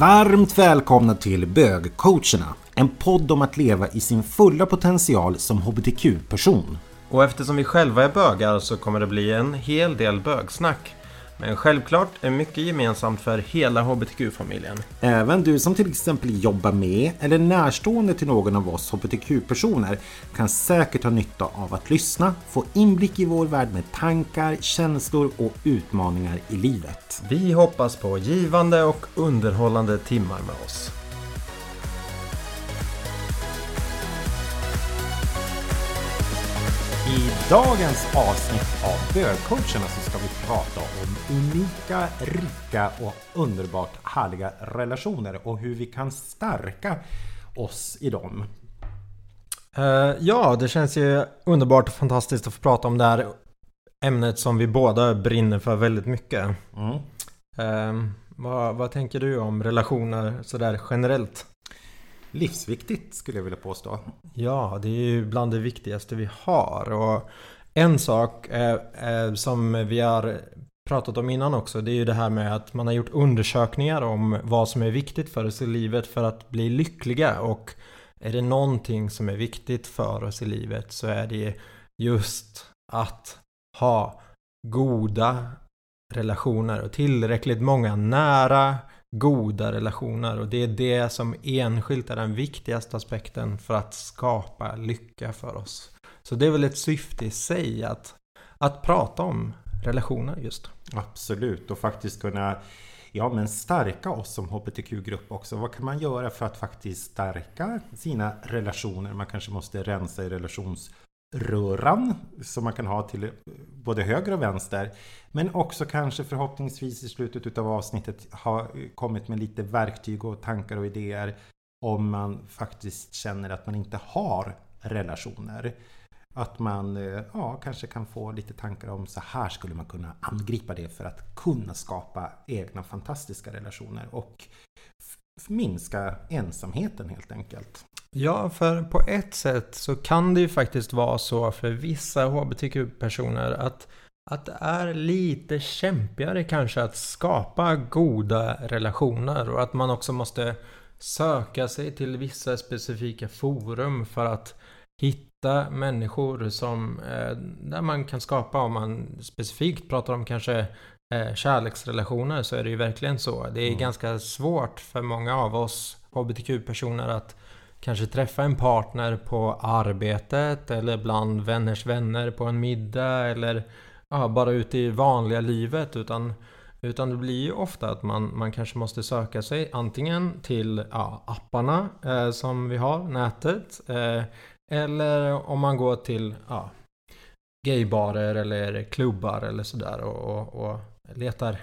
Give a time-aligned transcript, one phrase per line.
[0.00, 6.78] Varmt välkomna till Bögcoacherna, en podd om att leva i sin fulla potential som hbtq-person.
[7.10, 10.94] Och eftersom vi själva är bögar så kommer det bli en hel del bögsnack.
[11.40, 14.76] Men självklart är mycket gemensamt för hela hbtq-familjen.
[15.00, 19.98] Även du som till exempel jobbar med eller närstående till någon av oss hbtq-personer
[20.36, 25.30] kan säkert ha nytta av att lyssna, få inblick i vår värld med tankar, känslor
[25.36, 27.22] och utmaningar i livet.
[27.28, 30.90] Vi hoppas på givande och underhållande timmar med oss.
[37.08, 44.52] I dagens avsnitt av Bögcoacherna så ska vi prata om unika, rika och underbart härliga
[44.60, 46.96] relationer och hur vi kan stärka
[47.56, 48.44] oss i dem.
[49.78, 49.84] Uh,
[50.20, 53.26] ja, det känns ju underbart och fantastiskt att få prata om det här
[54.04, 56.48] ämnet som vi båda brinner för väldigt mycket.
[56.76, 56.94] Mm.
[57.58, 61.46] Uh, vad, vad tänker du om relationer sådär generellt?
[62.30, 63.98] livsviktigt skulle jag vilja påstå.
[64.34, 66.92] Ja, det är ju bland det viktigaste vi har.
[66.92, 67.30] Och
[67.74, 68.78] en sak eh,
[69.08, 70.40] eh, som vi har
[70.88, 74.02] pratat om innan också, det är ju det här med att man har gjort undersökningar
[74.02, 77.40] om vad som är viktigt för oss i livet för att bli lyckliga.
[77.40, 77.74] Och
[78.20, 81.54] är det någonting som är viktigt för oss i livet så är det
[82.02, 83.38] just att
[83.78, 84.20] ha
[84.68, 85.52] goda
[86.14, 88.76] relationer och tillräckligt många nära
[89.16, 94.76] goda relationer och det är det som enskilt är den viktigaste aspekten för att skapa
[94.76, 95.90] lycka för oss.
[96.22, 98.14] Så det är väl ett syfte i sig att,
[98.58, 99.54] att prata om
[99.84, 100.70] relationer just.
[100.92, 102.56] Absolut och faktiskt kunna
[103.12, 105.56] ja, men stärka oss som hbtq-grupp också.
[105.56, 109.12] Vad kan man göra för att faktiskt stärka sina relationer?
[109.12, 110.90] Man kanske måste rensa i relations
[111.36, 113.30] röran som man kan ha till
[113.84, 114.90] både höger och vänster.
[115.32, 120.76] Men också kanske förhoppningsvis i slutet av avsnittet ha kommit med lite verktyg och tankar
[120.76, 121.36] och idéer
[121.80, 125.74] om man faktiskt känner att man inte har relationer.
[126.34, 130.16] Att man eh, ja, kanske kan få lite tankar om så här skulle man kunna
[130.20, 134.48] angripa det för att kunna skapa egna fantastiska relationer och
[135.48, 137.84] minska ensamheten helt enkelt.
[138.10, 143.52] Ja, för på ett sätt så kan det ju faktiskt vara så för vissa hbtq-personer
[143.52, 143.88] att,
[144.30, 150.54] att det är lite kämpigare kanske att skapa goda relationer och att man också måste
[150.98, 154.54] söka sig till vissa specifika forum för att
[155.00, 155.27] hitta
[155.70, 160.66] människor som eh, där man kan skapa om man specifikt pratar om kanske
[161.14, 163.46] eh, kärleksrelationer så är det ju verkligen så.
[163.54, 163.78] Det är mm.
[163.78, 167.36] ganska svårt för många av oss hbtq-personer att
[167.80, 173.62] kanske träffa en partner på arbetet eller bland vänners vänner på en middag eller
[174.08, 176.34] ja, bara ute i vanliga livet utan
[176.80, 181.24] utan det blir ju ofta att man, man kanske måste söka sig antingen till ja,
[181.26, 183.80] apparna eh, som vi har, nätet.
[183.88, 184.22] Eh,
[184.68, 186.70] eller om man går till ja,
[187.66, 190.80] gaybarer eller klubbar eller sådär och, och, och
[191.14, 191.56] letar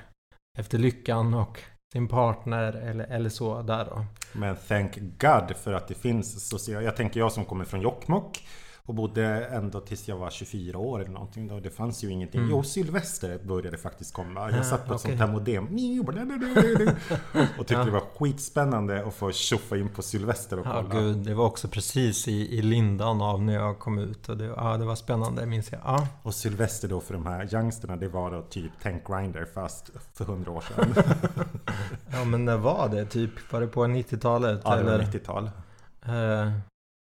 [0.57, 1.59] efter lyckan och
[1.93, 4.05] sin partner eller, eller så där då.
[4.33, 6.81] Men thank God för att det finns sociala...
[6.81, 8.47] Jag tänker jag som kommer från Jokkmokk
[8.85, 11.47] och bodde ända tills jag var 24 år eller någonting.
[11.47, 11.59] Då.
[11.59, 12.41] Det fanns ju ingenting.
[12.41, 12.51] Mm.
[12.51, 14.51] Jo, Sylvester började faktiskt komma.
[14.51, 15.67] Jag satt på ett sånt här modem.
[17.59, 17.83] Och tyckte ja.
[17.85, 20.85] det var skitspännande att få tjoffa in på Sylvester och kolla.
[20.91, 24.29] Ja, gud, det var också precis i, i lindan av när jag kom ut.
[24.29, 25.81] Och det, ja, det var spännande, minns jag.
[25.83, 26.07] Ja.
[26.23, 30.25] Och Sylvester då för de här youngsterna, det var då typ Tank Grinder fast för
[30.25, 30.95] hundra år sedan.
[32.11, 33.05] ja, men när var det?
[33.05, 34.61] Typ, var det på 90-talet?
[34.63, 35.49] Ja, det var 90-tal.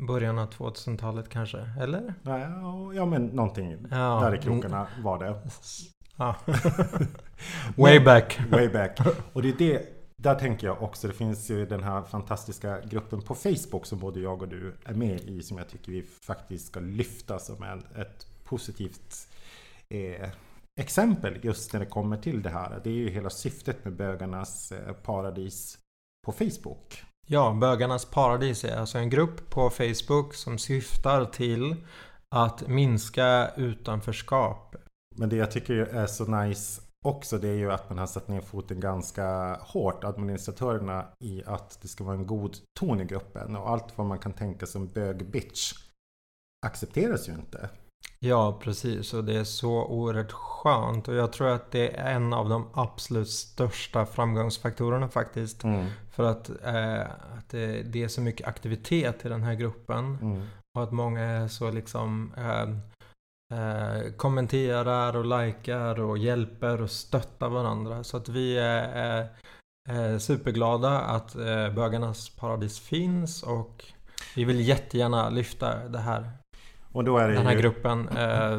[0.08, 1.70] Början av 2000-talet kanske?
[1.80, 2.14] Eller?
[2.96, 4.20] Ja, men någonting ja.
[4.22, 5.42] där i krokarna var det.
[6.18, 6.36] Ja.
[7.78, 8.40] Way back.
[8.52, 9.00] Way back.
[9.34, 9.88] Och det är det,
[10.18, 14.20] där tänker jag också, det finns ju den här fantastiska gruppen på Facebook som både
[14.20, 17.64] jag och du är med i som jag tycker vi faktiskt ska lyfta som
[17.96, 19.28] ett positivt
[19.90, 20.30] eh,
[20.82, 22.82] exempel just när det kommer till det här.
[22.84, 25.78] Det är ju hela syftet med bögarnas eh, paradis
[26.26, 27.04] på Facebook.
[27.28, 31.76] Ja, Bögarnas paradis är alltså en grupp på Facebook som syftar till
[32.36, 34.76] att minska utanförskap.
[35.16, 38.28] Men det jag tycker är så nice också det är ju att man har satt
[38.28, 43.56] ner foten ganska hårt, administratörerna, i att det ska vara en god ton i gruppen.
[43.56, 45.74] Och allt vad man kan tänka som bög-bitch
[46.66, 47.70] accepteras ju inte.
[48.26, 49.14] Ja, precis.
[49.14, 51.08] Och det är så oerhört skönt.
[51.08, 55.64] Och jag tror att det är en av de absolut största framgångsfaktorerna faktiskt.
[55.64, 55.86] Mm.
[56.12, 57.02] För att, eh,
[57.38, 60.18] att det, det, är så mycket aktivitet i den här gruppen.
[60.22, 60.48] Mm.
[60.78, 62.70] Och att många är så liksom eh,
[63.60, 68.04] eh, kommenterar och likar och hjälper och stöttar varandra.
[68.04, 69.28] Så att vi är,
[69.90, 73.86] är superglada att eh, Bögarnas Paradis finns och
[74.36, 76.43] vi vill jättegärna lyfta det här.
[76.94, 77.62] Och då är det den här ju...
[77.62, 78.54] gruppen eh,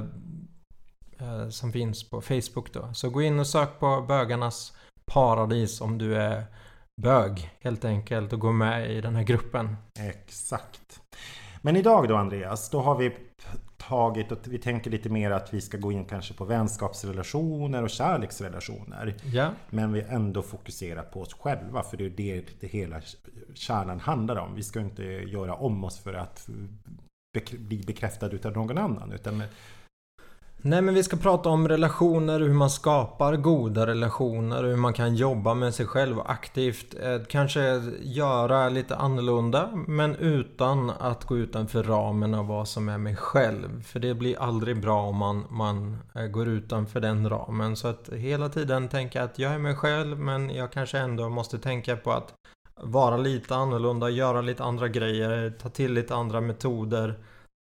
[1.18, 2.90] eh, som finns på Facebook då.
[2.94, 4.72] Så gå in och sök på Bögarnas
[5.06, 6.44] Paradis om du är
[7.02, 9.76] bög helt enkelt och gå med i den här gruppen.
[9.98, 11.00] Exakt.
[11.62, 13.16] Men idag då Andreas, då har vi
[13.76, 17.90] tagit och vi tänker lite mer att vi ska gå in kanske på vänskapsrelationer och
[17.90, 19.16] kärleksrelationer.
[19.32, 19.50] Ja.
[19.70, 23.00] Men vi ändå fokuserar på oss själva för det är det det hela
[23.54, 24.54] kärnan handlar om.
[24.54, 26.48] Vi ska inte göra om oss för att
[27.58, 29.12] bli bekräftad utav någon annan.
[29.12, 29.42] Utan
[30.66, 35.14] Nej men vi ska prata om relationer, hur man skapar goda relationer, hur man kan
[35.14, 36.94] jobba med sig själv aktivt.
[37.02, 42.98] Eh, kanske göra lite annorlunda men utan att gå utanför ramen av vad som är
[42.98, 43.82] mig själv.
[43.82, 47.76] För det blir aldrig bra om man, man eh, går utanför den ramen.
[47.76, 51.58] Så att hela tiden tänka att jag är mig själv men jag kanske ändå måste
[51.58, 52.34] tänka på att
[52.80, 57.18] vara lite annorlunda, göra lite andra grejer, ta till lite andra metoder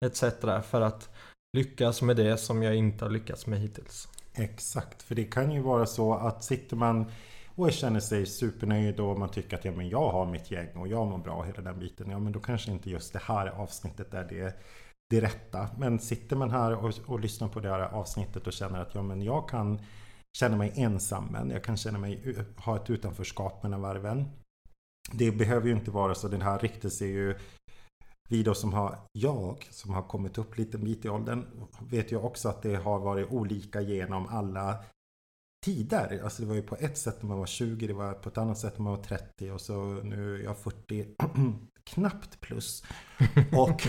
[0.06, 0.24] etc.
[0.70, 1.10] För att
[1.56, 4.08] lyckas med det som jag inte har lyckats med hittills.
[4.34, 7.06] Exakt, för det kan ju vara så att sitter man
[7.54, 10.88] och känner sig supernöjd och man tycker att ja, men jag har mitt gäng och
[10.88, 12.10] jag mår bra och hela den biten.
[12.10, 14.54] Ja, men då kanske inte just det här avsnittet är det,
[15.10, 15.68] det rätta.
[15.78, 19.02] Men sitter man här och, och lyssnar på det här avsnittet och känner att ja,
[19.02, 19.80] men jag kan
[20.38, 24.28] känna mig ensam, men jag kan känna mig ha ett utanförskap mellan varven.
[25.12, 26.28] Det behöver ju inte vara så.
[26.28, 27.34] Den här riktar är ju
[28.28, 31.46] vi då som har, jag som har kommit upp lite bit i åldern
[31.90, 34.84] vet ju också att det har varit olika genom alla
[35.64, 36.20] tider.
[36.24, 38.38] Alltså det var ju på ett sätt när man var 20, det var på ett
[38.38, 41.06] annat sätt när man var 30 och så nu är jag 40,
[41.94, 42.84] knappt plus.
[43.52, 43.86] Och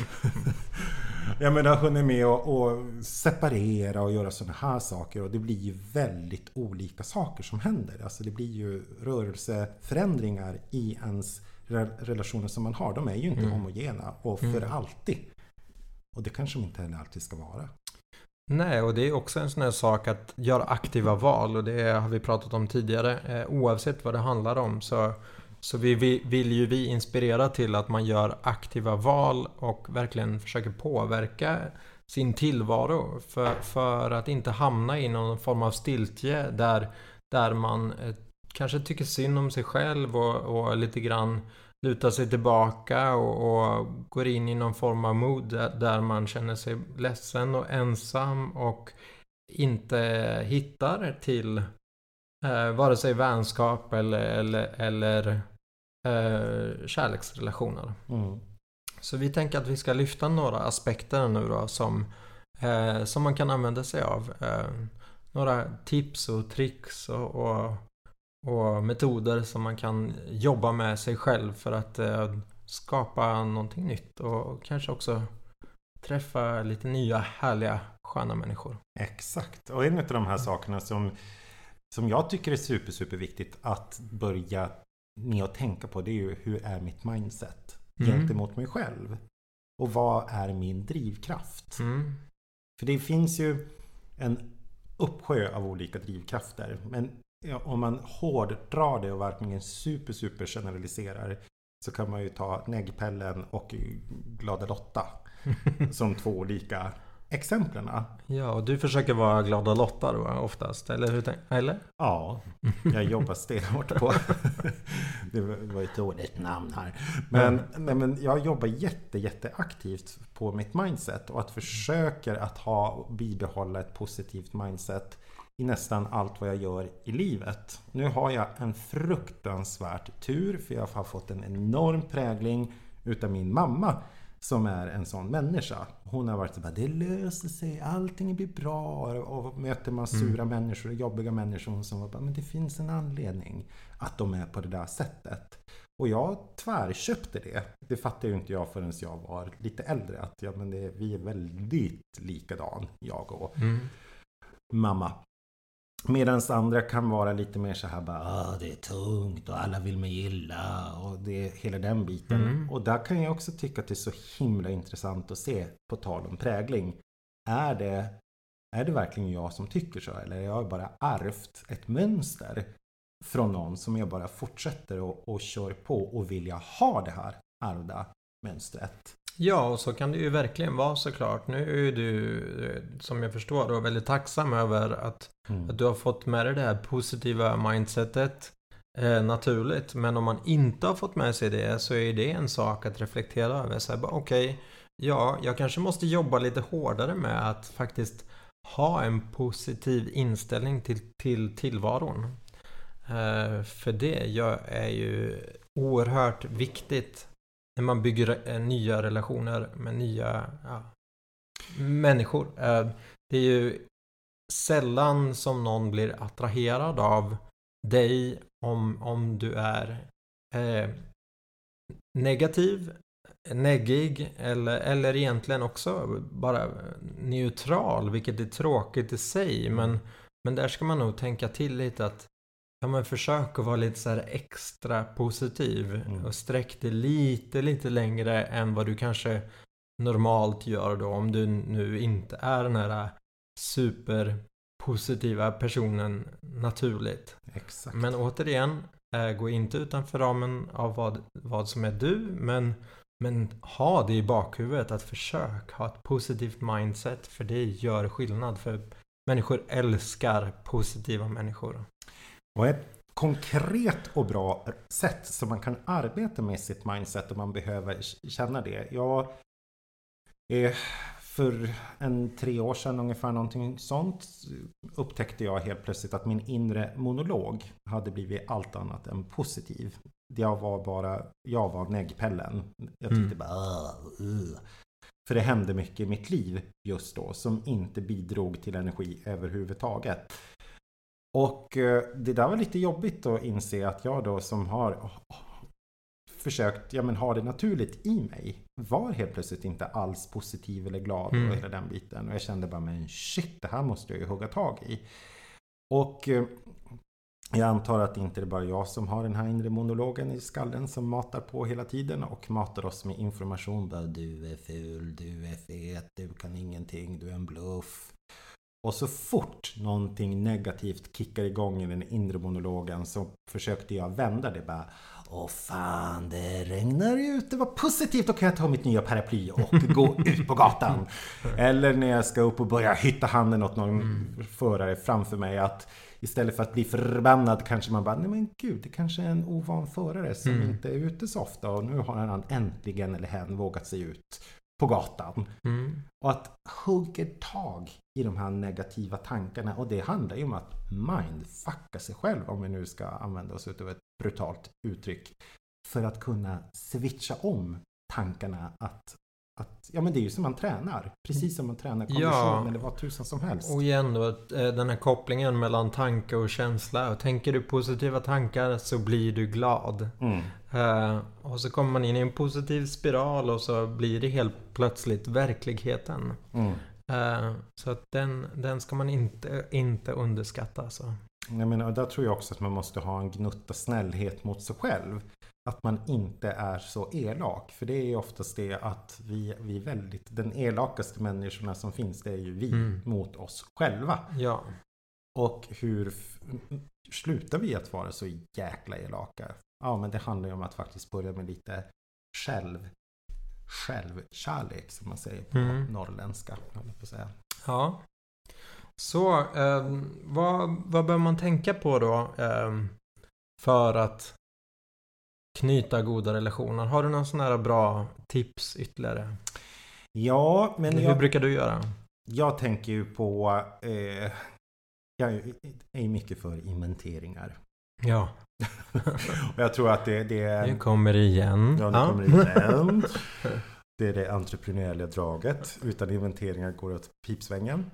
[1.40, 5.58] jag menar hunnit med att och separera och göra sådana här saker och det blir
[5.58, 8.04] ju väldigt olika saker som händer.
[8.04, 11.42] Alltså det blir ju rörelseförändringar i ens
[12.00, 13.52] relationer som man har, de är ju inte mm.
[13.52, 14.72] homogena och för mm.
[14.72, 15.18] alltid.
[16.16, 17.70] Och det kanske de inte heller alltid ska vara.
[18.52, 21.92] Nej, och det är också en sån här sak att göra aktiva val och det
[21.92, 23.20] har vi pratat om tidigare.
[23.20, 25.14] Eh, oavsett vad det handlar om så,
[25.62, 30.40] så vi, vi, vill ju vi inspirera till att man gör aktiva val och verkligen
[30.40, 31.60] försöker påverka
[32.12, 36.88] sin tillvaro för, för att inte hamna i någon form av stiltje där,
[37.32, 38.16] där man eh,
[38.54, 41.42] kanske tycker synd om sig själv och, och lite grann
[41.86, 46.28] lutar sig tillbaka och, och, går in i någon form av mood där, där man
[46.28, 48.92] känner sig ledsen och ensam och
[49.54, 49.98] inte
[50.48, 51.58] hittar till
[52.46, 55.42] eh, vare sig vänskap eller, eller, eller
[56.08, 57.94] eh, kärleksrelationer.
[58.10, 58.40] Mm.
[59.00, 62.06] Så vi tänker att vi ska lyfta några aspekter nu då som,
[62.60, 64.34] eh, som man kan använda sig av.
[64.40, 64.72] Eh,
[65.32, 67.76] några tips och tricks och, och
[68.48, 74.20] och metoder som man kan jobba med sig själv för att eh, skapa någonting nytt
[74.20, 75.22] och kanske också
[76.02, 78.78] träffa lite nya härliga sköna människor.
[79.00, 81.12] Exakt, och en av de här sakerna som,
[81.96, 84.72] som jag tycker är super, super viktigt att börja
[85.20, 88.12] med att tänka på det är ju hur är mitt mindset mm.
[88.12, 89.18] gentemot mig själv?
[89.82, 91.80] Och vad är min drivkraft?
[91.80, 92.14] Mm.
[92.80, 93.68] För det finns ju
[94.18, 94.52] en
[94.98, 96.78] uppsjö av olika drivkrafter.
[96.90, 97.12] Men
[97.64, 101.40] om man hårddrar det och verkligen super, super generaliserar
[101.86, 103.76] så kan man ju ta Neggpellen och
[104.38, 105.06] Glada Lotta
[105.92, 106.94] som två olika
[107.32, 107.90] exemplen.
[108.28, 111.24] Ja, och du försöker vara Glada Lotta då oftast, eller hur?
[111.50, 111.80] Eller?
[111.98, 112.42] Ja,
[112.84, 114.14] jag jobbar stenhårt på.
[115.32, 115.42] det
[115.74, 116.94] var ett dåligt namn här.
[117.30, 117.66] Men, mm.
[117.78, 123.08] nej, men jag jobbar jätte, jätte aktivt på mitt mindset och att försöker att ha
[123.10, 125.18] bibehålla ett positivt mindset
[125.58, 127.82] i nästan allt vad jag gör i livet.
[127.92, 132.74] Nu har jag en fruktansvärt tur för jag har fått en enorm prägling
[133.04, 134.04] utav min mamma
[134.46, 135.88] som är en sån människa.
[136.04, 139.14] Hon har varit så bara, det löser sig, allting blir bra.
[139.14, 140.48] Och möter man sura mm.
[140.48, 144.70] människor jobbiga människor som bara, men det finns en anledning att de är på det
[144.70, 145.58] där sättet.
[146.02, 147.64] Och jag tvärköpte det.
[147.80, 150.22] Det fattade ju inte jag förrän jag var lite äldre.
[150.22, 153.80] Att ja, men det, vi är väldigt likadan, jag och mm.
[154.74, 155.14] mamma.
[156.08, 159.80] Medan andra kan vara lite mer så här bara ah, det är tungt och alla
[159.80, 162.42] vill mig illa och det är hela den biten.
[162.42, 162.70] Mm.
[162.70, 165.96] Och där kan jag också tycka att det är så himla intressant att se på
[165.96, 166.96] tal om prägling.
[167.50, 168.10] Är det,
[168.76, 172.64] är det verkligen jag som tycker så eller har jag bara ärvt ett mönster
[173.26, 177.12] från någon som jag bara fortsätter och, och kör på och vill jag ha det
[177.12, 178.06] här ärvda
[178.46, 179.16] mönstret?
[179.38, 181.48] Ja, och så kan det ju verkligen vara såklart.
[181.48, 185.70] Nu är du, eh, som jag förstår, då, väldigt tacksam över att, Mm.
[185.70, 188.52] att du har fått med dig det här positiva mindsetet
[188.98, 189.96] eh, naturligt.
[189.96, 193.02] Men om man inte har fått med sig det så är det en sak att
[193.02, 193.80] reflektera över.
[194.14, 194.60] Okej,
[195.04, 198.26] ja, jag kanske måste jobba lite hårdare med att faktiskt
[198.76, 202.24] ha en positiv inställning till, till tillvaron.
[203.08, 204.36] Eh, för det
[204.68, 205.40] är ju
[205.80, 207.28] oerhört viktigt
[207.82, 210.84] när man bygger eh, nya relationer med nya ja,
[211.80, 212.48] människor.
[212.58, 212.88] Eh,
[213.30, 213.88] det är ju
[214.54, 217.38] sällan som någon blir attraherad av
[217.88, 220.08] dig om, om du är
[220.56, 220.90] eh,
[222.20, 222.94] negativ,
[223.50, 226.70] neggig eller, eller egentligen också bara
[227.20, 229.70] neutral, vilket är tråkigt i sig.
[229.70, 230.00] Men,
[230.44, 232.28] men där ska man nog tänka till lite att
[232.84, 236.26] Ja men försök att vara lite så extra positiv Mm.
[236.26, 239.42] och sträck det lite, lite längre än vad du kanske
[240.04, 243.10] normalt gör då om du nu inte är den här
[243.60, 247.36] superpositiva personen naturligt.
[247.54, 247.96] Exakt.
[247.96, 248.84] Men återigen,
[249.16, 252.74] eh, gå inte utanför ramen av vad, vad som är du men,
[253.24, 258.58] men ha det i bakhuvudet att försök ha ett positivt mindset för det gör skillnad
[258.60, 258.82] för
[259.28, 261.86] människor älskar positiva människor.
[262.60, 267.54] Och ett konkret och bra sätt som man kan arbeta med sitt mindset om man
[267.54, 268.88] behöver känna det.
[268.92, 269.28] Jag
[270.54, 270.72] eh,
[271.22, 274.28] för en tre år sedan ungefär någonting sånt
[274.96, 279.96] upptäckte jag helt plötsligt att min inre monolog hade blivit allt annat än positiv.
[280.36, 282.64] Jag var bara, jag var neggpellen.
[283.00, 283.38] Jag tyckte Mm.
[283.38, 284.58] bara "Åh, uh."
[285.28, 290.34] För det hände mycket i mitt liv just då som inte bidrog till energi överhuvudtaget.
[291.38, 295.12] Och eh, det där var lite jobbigt att inse att jag då som har
[296.38, 301.00] försökt ja, men, ha det naturligt i mig var helt plötsligt inte alls positiv eller
[301.00, 301.50] glad Mm.
[301.50, 302.28] och hela den biten.
[302.28, 305.00] Och jag kände bara men shit, det här måste jag ju hugga tag i.
[305.94, 306.44] Och eh,
[307.54, 310.40] jag antar att det inte är bara jag som har den här inre monologen i
[310.40, 313.90] skallen som matar på hela tiden och matar oss med information.
[313.90, 318.14] Bara, du är ful, du är fet, du kan ingenting, du är en bluff.
[318.88, 324.52] Och så fort någonting negativt kickar igång i den inre monologen så försökte jag vända
[324.52, 324.86] det bara.
[325.30, 329.70] Åh fan, det regnar ute, vad positivt, då kan jag ta mitt nya paraply och
[329.94, 331.08] gå ut på gatan.
[331.58, 334.02] Eller när jag ska upp och börja hytta handen åt någon
[334.52, 335.88] förare framför mig att
[336.20, 339.46] istället för att bli förbannad kanske man bara, nej men gud, det kanske är en
[339.46, 340.70] ovan förare som Mm.
[340.70, 344.44] inte är ute så ofta och nu har han äntligen eller hen vågat sig ut
[344.80, 345.46] på gatan.
[345.66, 346.02] Mm.
[346.26, 346.52] Och att
[346.86, 349.76] hugga tag i de här negativa tankarna.
[349.76, 353.68] Och det handlar ju om att mindfucka sig själv, om vi nu ska använda oss
[353.68, 355.34] av ett brutalt uttryck.
[355.88, 357.78] För att kunna switcha om
[358.14, 359.16] tankarna att,
[359.60, 361.12] att ja men det är ju som man tränar.
[361.28, 362.68] Precis som man tränar kondition Ja.
[362.68, 363.72] eller vad tusan som helst.
[363.76, 367.16] Och igen då, eh, den här kopplingen mellan tanke och känsla.
[367.16, 370.10] Tänker du positiva tankar så blir du glad.
[370.20, 370.42] Mm.
[370.72, 374.56] Eh, och så kommer man in i en positiv spiral och så blir det helt
[374.74, 376.34] plötsligt verkligheten.
[376.54, 376.74] Mm.
[377.12, 380.82] Eh, så att den, den ska man inte, inte underskatta.
[380.82, 381.04] alltså.
[381.04, 381.14] Så.
[381.56, 384.76] Jag menar, där tror jag också att man måste ha en gnutta snällhet mot sig
[384.76, 385.22] själv.
[385.70, 387.72] Att man inte är så elak.
[387.72, 391.92] För det är ju oftast det att vi, vi är väldigt, den elakaste människorna som
[391.92, 393.02] finns det är ju vi Mm.
[393.06, 394.20] mot oss själva.
[394.38, 394.64] Ja.
[395.40, 396.14] Och hur
[397.12, 398.28] slutar vi att vara så
[398.58, 399.56] jäkla elaka?
[399.84, 401.84] Ja, men det handlar ju om att faktiskt börja med lite
[402.46, 402.90] själv,
[403.72, 405.86] självkärlek som man säger på Mm.
[405.86, 406.58] norrländska.
[407.00, 407.30] på säga.
[407.68, 408.02] ja.
[409.02, 412.84] Så eh, vad, vad bör man tänka på då eh,
[413.62, 414.34] för att
[415.60, 416.86] knyta goda relationer?
[416.86, 419.36] Har du några sådana här bra tips ytterligare?
[420.12, 421.82] Ja, men Hur jag, brukar du göra?
[422.28, 423.50] jag tänker ju på...
[423.82, 424.32] Eh,
[425.18, 425.34] jag
[425.92, 427.58] är ju mycket för inventeringar.
[428.04, 428.30] Ja,
[429.56, 430.68] Och jag tror att det, det är...
[430.68, 431.78] nu kommer det igen.
[431.80, 432.08] Ja, nu Ja.
[432.08, 433.04] kommer det igen.
[433.98, 435.80] Det är det entreprenöriella draget.
[435.84, 437.92] Utan inventeringar går det åt pipsvängen.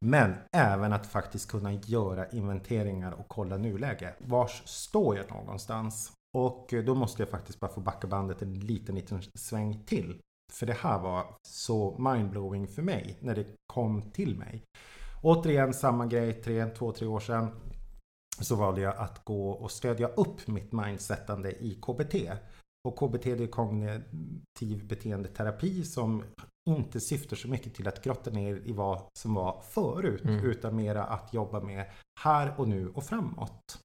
[0.00, 4.14] Men även att faktiskt kunna göra inventeringar och kolla nuläge.
[4.18, 6.12] Vars står jag någonstans?
[6.36, 10.18] Och eh, då måste jag faktiskt bara få backa bandet en liten, liten sväng till.
[10.52, 14.62] För det här var så mindblowing för mig när det kom till mig.
[15.22, 17.48] Återigen samma grej, tre, två, tre år sedan.
[18.40, 22.14] Så valde jag att gå och stödja upp mitt mindsetande i KBT.
[22.88, 26.24] Och KBT är kognitiv beteendeterapi som
[26.68, 30.24] inte syftar så mycket till att grotta ner i vad som var förut.
[30.24, 30.44] Mm.
[30.44, 31.84] Utan mera att jobba med
[32.20, 33.78] här och nu och framåt.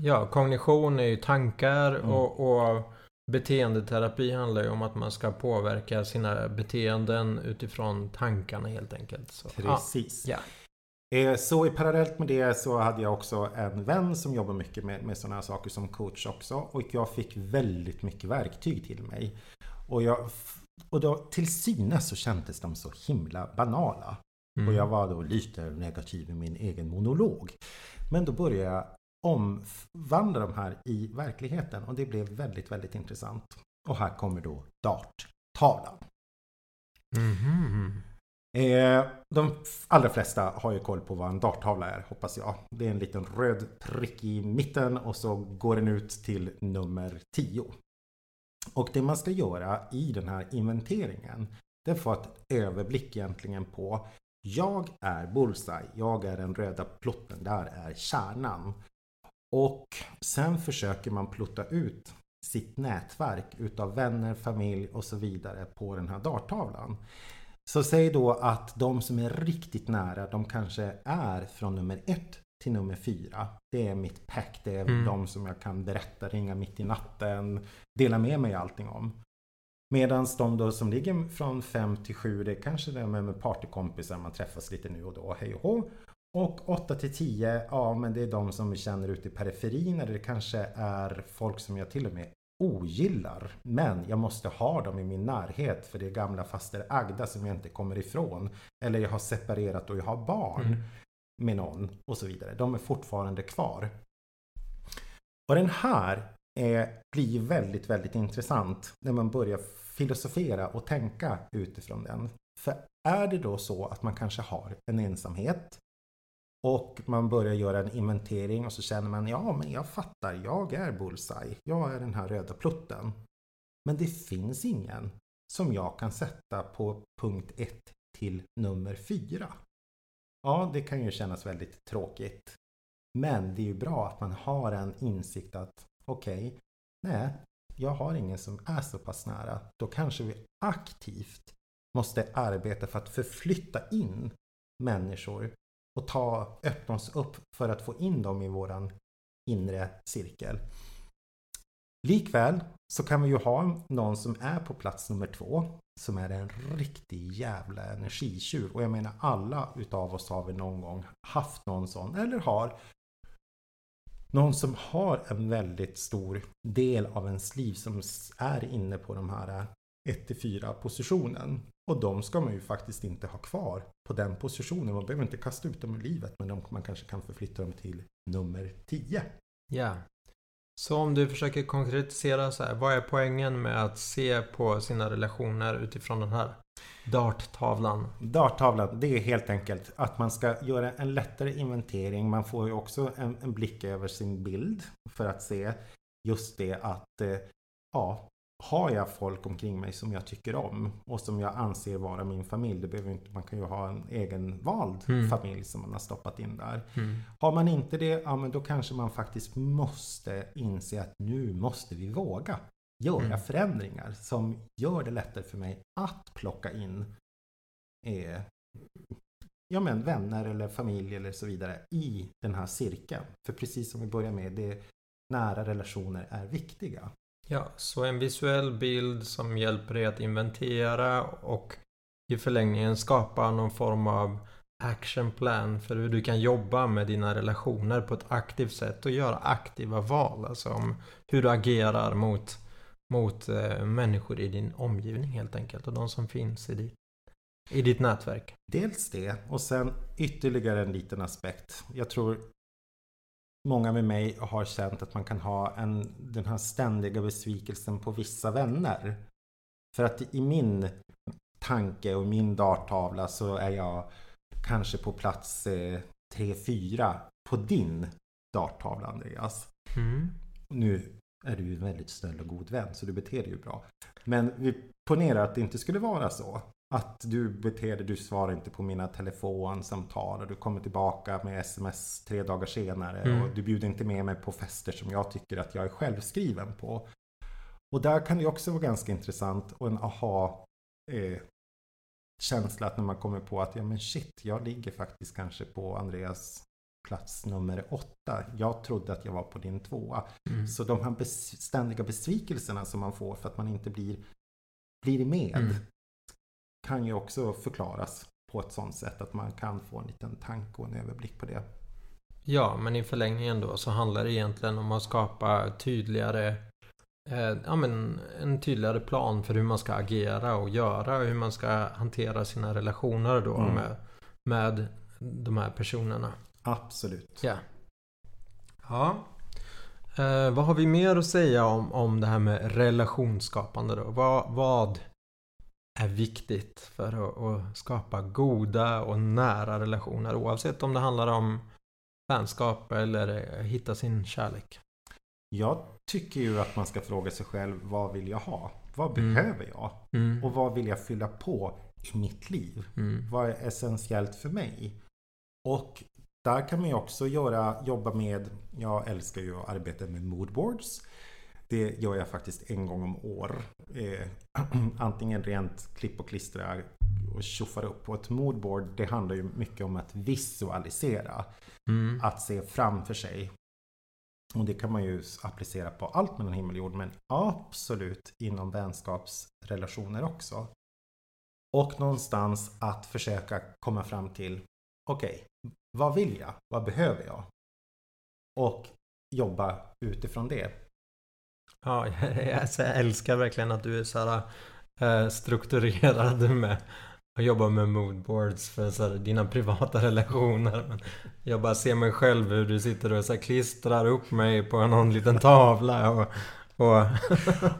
[0.00, 2.10] Ja, kognition är ju tankar Mm.
[2.10, 2.82] och, och
[3.32, 9.32] beteendeterapi handlar ju om att man ska påverka sina beteenden utifrån tankarna helt enkelt.
[9.32, 10.26] Så, Precis.
[10.28, 10.38] Ja.
[11.14, 14.84] Eh, Så i parallellt med det så hade jag också en vän som jobbar mycket
[14.84, 16.54] med, med sådana här saker som coach också.
[16.54, 19.36] Och jag fick väldigt mycket verktyg till mig.
[19.88, 20.30] Och, jag,
[20.90, 24.16] och då, till synes så kändes de så himla banala.
[24.58, 24.68] Mm.
[24.68, 27.52] Och jag var då lite negativ i min egen monolog.
[28.10, 28.86] Men då började jag
[29.26, 33.44] omvandla de här i verkligheten och det blev väldigt, väldigt intressant.
[33.88, 35.98] Och här kommer då darttavlan.
[37.16, 38.02] Mhm.
[38.52, 39.54] Eh, de
[39.88, 42.54] allra flesta har ju koll på vad en darttavla är, hoppas jag.
[42.70, 47.20] Det är en liten röd prick i mitten och så går den ut till nummer
[47.36, 47.64] 10.
[48.74, 51.46] Och det man ska göra i den här inventeringen,
[51.84, 54.06] det är att få ett överblick egentligen på
[54.46, 58.74] jag är bullseye, jag är den röda plotten, där är kärnan.
[59.52, 59.86] Och
[60.20, 62.14] sen försöker man plutta ut
[62.46, 66.96] sitt nätverk utav vänner, familj och så vidare på den här darttavlan.
[67.70, 72.40] Så säg då att de som är riktigt nära, de kanske är från nummer ett
[72.64, 73.48] till nummer fyra.
[73.72, 75.04] Det är mitt pack, det är Mm.
[75.04, 77.66] de som jag kan berätta, ringa mitt i natten,
[77.98, 79.12] dela med mig allting om.
[79.94, 83.40] Medan de då som ligger från fem till sju, det är kanske det med, med
[83.40, 85.90] partykompisar, man träffas lite nu och då, hej och hå.
[86.36, 90.00] Och 8 till 10, ja men det är de som vi känner ute i periferin
[90.00, 92.28] eller det kanske är folk som jag till och med
[92.64, 93.52] ogillar.
[93.62, 97.46] Men jag måste ha dem i min närhet för det är gamla faster Agda som
[97.46, 98.50] jag inte kommer ifrån.
[98.84, 100.82] Eller jag har separerat och jag har barn Mm.
[101.42, 102.54] med någon och så vidare.
[102.54, 103.88] De är fortfarande kvar.
[105.48, 109.58] Och den här är, blir väldigt, väldigt intressant när man börjar
[109.96, 112.30] filosofera och tänka utifrån den.
[112.60, 112.74] För
[113.08, 115.78] är det då så att man kanske har en ensamhet
[116.66, 120.72] och man börjar göra en inventering och så känner man ja men jag fattar, jag
[120.72, 123.12] är bullseye, jag är den här röda plutten.
[123.84, 125.10] Men det finns ingen
[125.52, 129.52] som jag kan sätta på punkt 1 till nummer 4.
[130.42, 132.54] Ja, det kan ju kännas väldigt tråkigt.
[133.18, 136.58] Men det är ju bra att man har en insikt att okej,
[137.02, 137.28] nej,
[137.76, 139.60] jag har ingen som är så pass nära.
[139.78, 141.54] Då kanske vi aktivt
[141.96, 144.30] måste arbeta för att förflytta in
[144.82, 145.54] människor
[145.96, 148.92] och ta, öppna oss upp för att få in dem i våran
[149.50, 150.58] inre cirkel.
[152.08, 152.60] Likväl
[152.92, 156.48] så kan vi ju ha någon som är på plats nummer två som är en
[156.76, 158.72] riktig jävla energitjuv.
[158.72, 162.80] Och jag menar alla utav oss har väl någon gång haft någon sån eller har
[164.32, 168.02] någon som har en väldigt stor del av ens liv som
[168.38, 169.66] är inne på de här
[170.08, 171.62] 1-4 positionen.
[171.90, 174.94] Och de ska man ju faktiskt inte ha kvar på den positionen.
[174.94, 177.72] Man behöver inte kasta ut dem ur livet men de, man kanske kan förflytta dem
[177.72, 179.22] till nummer 10.
[179.72, 179.96] Ja.
[180.80, 185.10] Så om du försöker konkretisera så här, vad är poängen med att se på sina
[185.10, 186.54] relationer utifrån den här
[187.06, 188.06] darttavlan?
[188.20, 192.30] Darttavlan, det är helt enkelt att man ska göra en lättare inventering.
[192.30, 195.72] Man får ju också en, en blick över sin bild för att se
[196.28, 197.36] just det att eh,
[197.92, 198.28] ja,
[198.64, 202.44] har jag folk omkring mig som jag tycker om och som jag anser vara min
[202.44, 202.80] familj.
[202.80, 205.28] Det behöver inte, man kan ju ha en egen vald Mm.
[205.28, 206.80] familj som man har stoppat in där.
[206.96, 207.16] Mm.
[207.40, 211.94] Har man inte det, ja men då kanske man faktiskt måste inse att nu måste
[211.94, 212.60] vi våga
[213.04, 213.38] göra Mm.
[213.38, 217.14] förändringar som gör det lättare för mig att plocka in
[218.06, 218.40] eh,
[219.68, 223.24] ja, men vänner eller familj eller så vidare i den här cirkeln.
[223.46, 224.82] För precis som vi börjar med, det
[225.32, 227.10] nära relationer är viktiga.
[227.48, 231.76] Ja, så en visuell bild som hjälper dig att inventera och
[232.32, 234.38] i förlängningen skapa någon form av
[234.84, 239.12] action plan för hur du kan jobba med dina relationer på ett aktivt sätt och
[239.12, 240.44] göra aktiva val.
[240.44, 240.94] Alltså om
[241.26, 242.58] hur du agerar mot,
[243.12, 246.94] mot eh, människor i din omgivning helt enkelt och de som finns i ditt,
[247.70, 248.54] i ditt nätverk.
[248.72, 251.84] Dels det och sen ytterligare en liten aspekt.
[251.94, 252.38] Jag tror
[253.66, 258.10] många med mig har känt att man kan ha en, den här ständiga besvikelsen på
[258.10, 259.16] vissa vänner.
[259.96, 260.88] För att i min
[261.58, 264.10] tanke och min darttavla så är jag
[264.66, 266.00] kanske på plats eh,
[266.34, 268.06] 3-4 på din
[268.52, 269.68] darttavla Andreas.
[269.96, 270.30] Mm.
[270.68, 271.12] Nu
[271.46, 273.84] är du ju en väldigt snäll och god vän så du beter dig ju bra.
[274.24, 276.62] Men vi ponerar att det inte skulle vara så.
[276.94, 281.60] Att du beter dig, du svarar inte på mina telefonsamtal och du kommer tillbaka med
[281.60, 283.42] sms tre dagar senare Mm.
[283.42, 286.72] och du bjuder inte med mig på fester som jag tycker att jag är självskriven
[286.76, 287.08] på.
[287.94, 290.64] Och där kan det också vara ganska intressant och en aha
[291.12, 291.38] eh,
[292.42, 295.96] känsla att när man kommer på att ja men shit, jag ligger faktiskt kanske på
[295.96, 296.62] Andreas
[297.08, 298.44] plats nummer åtta.
[298.56, 300.24] Jag trodde att jag var på din tvåa.
[300.50, 300.66] Mm.
[300.66, 304.16] Så de här ständiga besvikelserna som man får för att man inte blir,
[305.04, 305.74] blir med Mm.
[306.86, 310.82] Kan ju också förklaras på ett sådant sätt att man kan få en liten tanke
[310.82, 311.62] och en överblick på det.
[312.44, 316.48] Ja, men i förlängningen då så handlar det egentligen om att skapa tydligare
[317.30, 321.34] eh, ja, men en tydligare plan för hur man ska agera och göra och hur
[321.34, 323.74] man ska hantera sina relationer då Mm.
[323.74, 323.96] med,
[324.48, 324.86] med
[325.20, 326.32] de här personerna.
[326.62, 327.40] Absolut.
[327.42, 327.54] Ja.
[328.88, 329.16] Ja.
[330.18, 334.04] Eh, vad har vi mer att säga om, om det här med relationsskapande då?
[334.10, 334.98] Vad, vad
[335.96, 341.58] är viktigt för att, att skapa goda och nära relationer oavsett om det handlar om
[342.32, 344.80] vänskap eller eh, hitta sin kärlek?
[345.48, 348.70] Jag tycker ju att man ska fråga sig själv vad vill jag ha?
[348.94, 349.34] Vad Mm.
[349.34, 349.90] behöver jag?
[350.12, 350.44] Mm.
[350.44, 351.74] Och vad vill jag fylla på
[352.14, 352.86] i mitt liv?
[352.96, 353.30] Mm.
[353.30, 354.94] Vad är essentiellt för mig?
[355.68, 356.04] Och
[356.44, 361.02] där kan man ju också göra, jobba med, jag älskar ju att arbeta med moodboards.
[361.68, 363.62] Det gör jag faktiskt en gång om år.
[363.94, 364.28] Eh,
[364.98, 366.82] antingen rent klipp och klistra
[367.34, 368.08] och tjoffar upp.
[368.08, 371.44] Och ett moodboard det handlar ju mycket om att visualisera.
[371.90, 372.20] Mm.
[372.22, 373.50] Att se framför sig.
[374.54, 376.94] Och det kan man ju applicera på allt mellan himmel och jord.
[376.94, 380.68] Men absolut inom vänskapsrelationer också.
[381.76, 384.60] Och någonstans att försöka komma fram till
[385.10, 385.44] Okej,
[385.98, 386.54] vad vill jag?
[386.68, 387.42] Vad behöver jag?
[388.60, 388.86] Och
[389.34, 390.85] jobba utifrån det.
[391.86, 392.06] Ja,
[392.78, 394.40] jag, älskar verkligen att du är så här
[395.00, 396.76] eh, strukturerad med
[397.38, 400.84] att jobba med moodboards för så här, dina privata relationer.
[400.88, 401.00] Men
[401.42, 404.86] jag bara ser mig själv hur du sitter och så här, klistrar upp mig på
[404.86, 406.26] någon liten tavla och,
[406.76, 407.02] och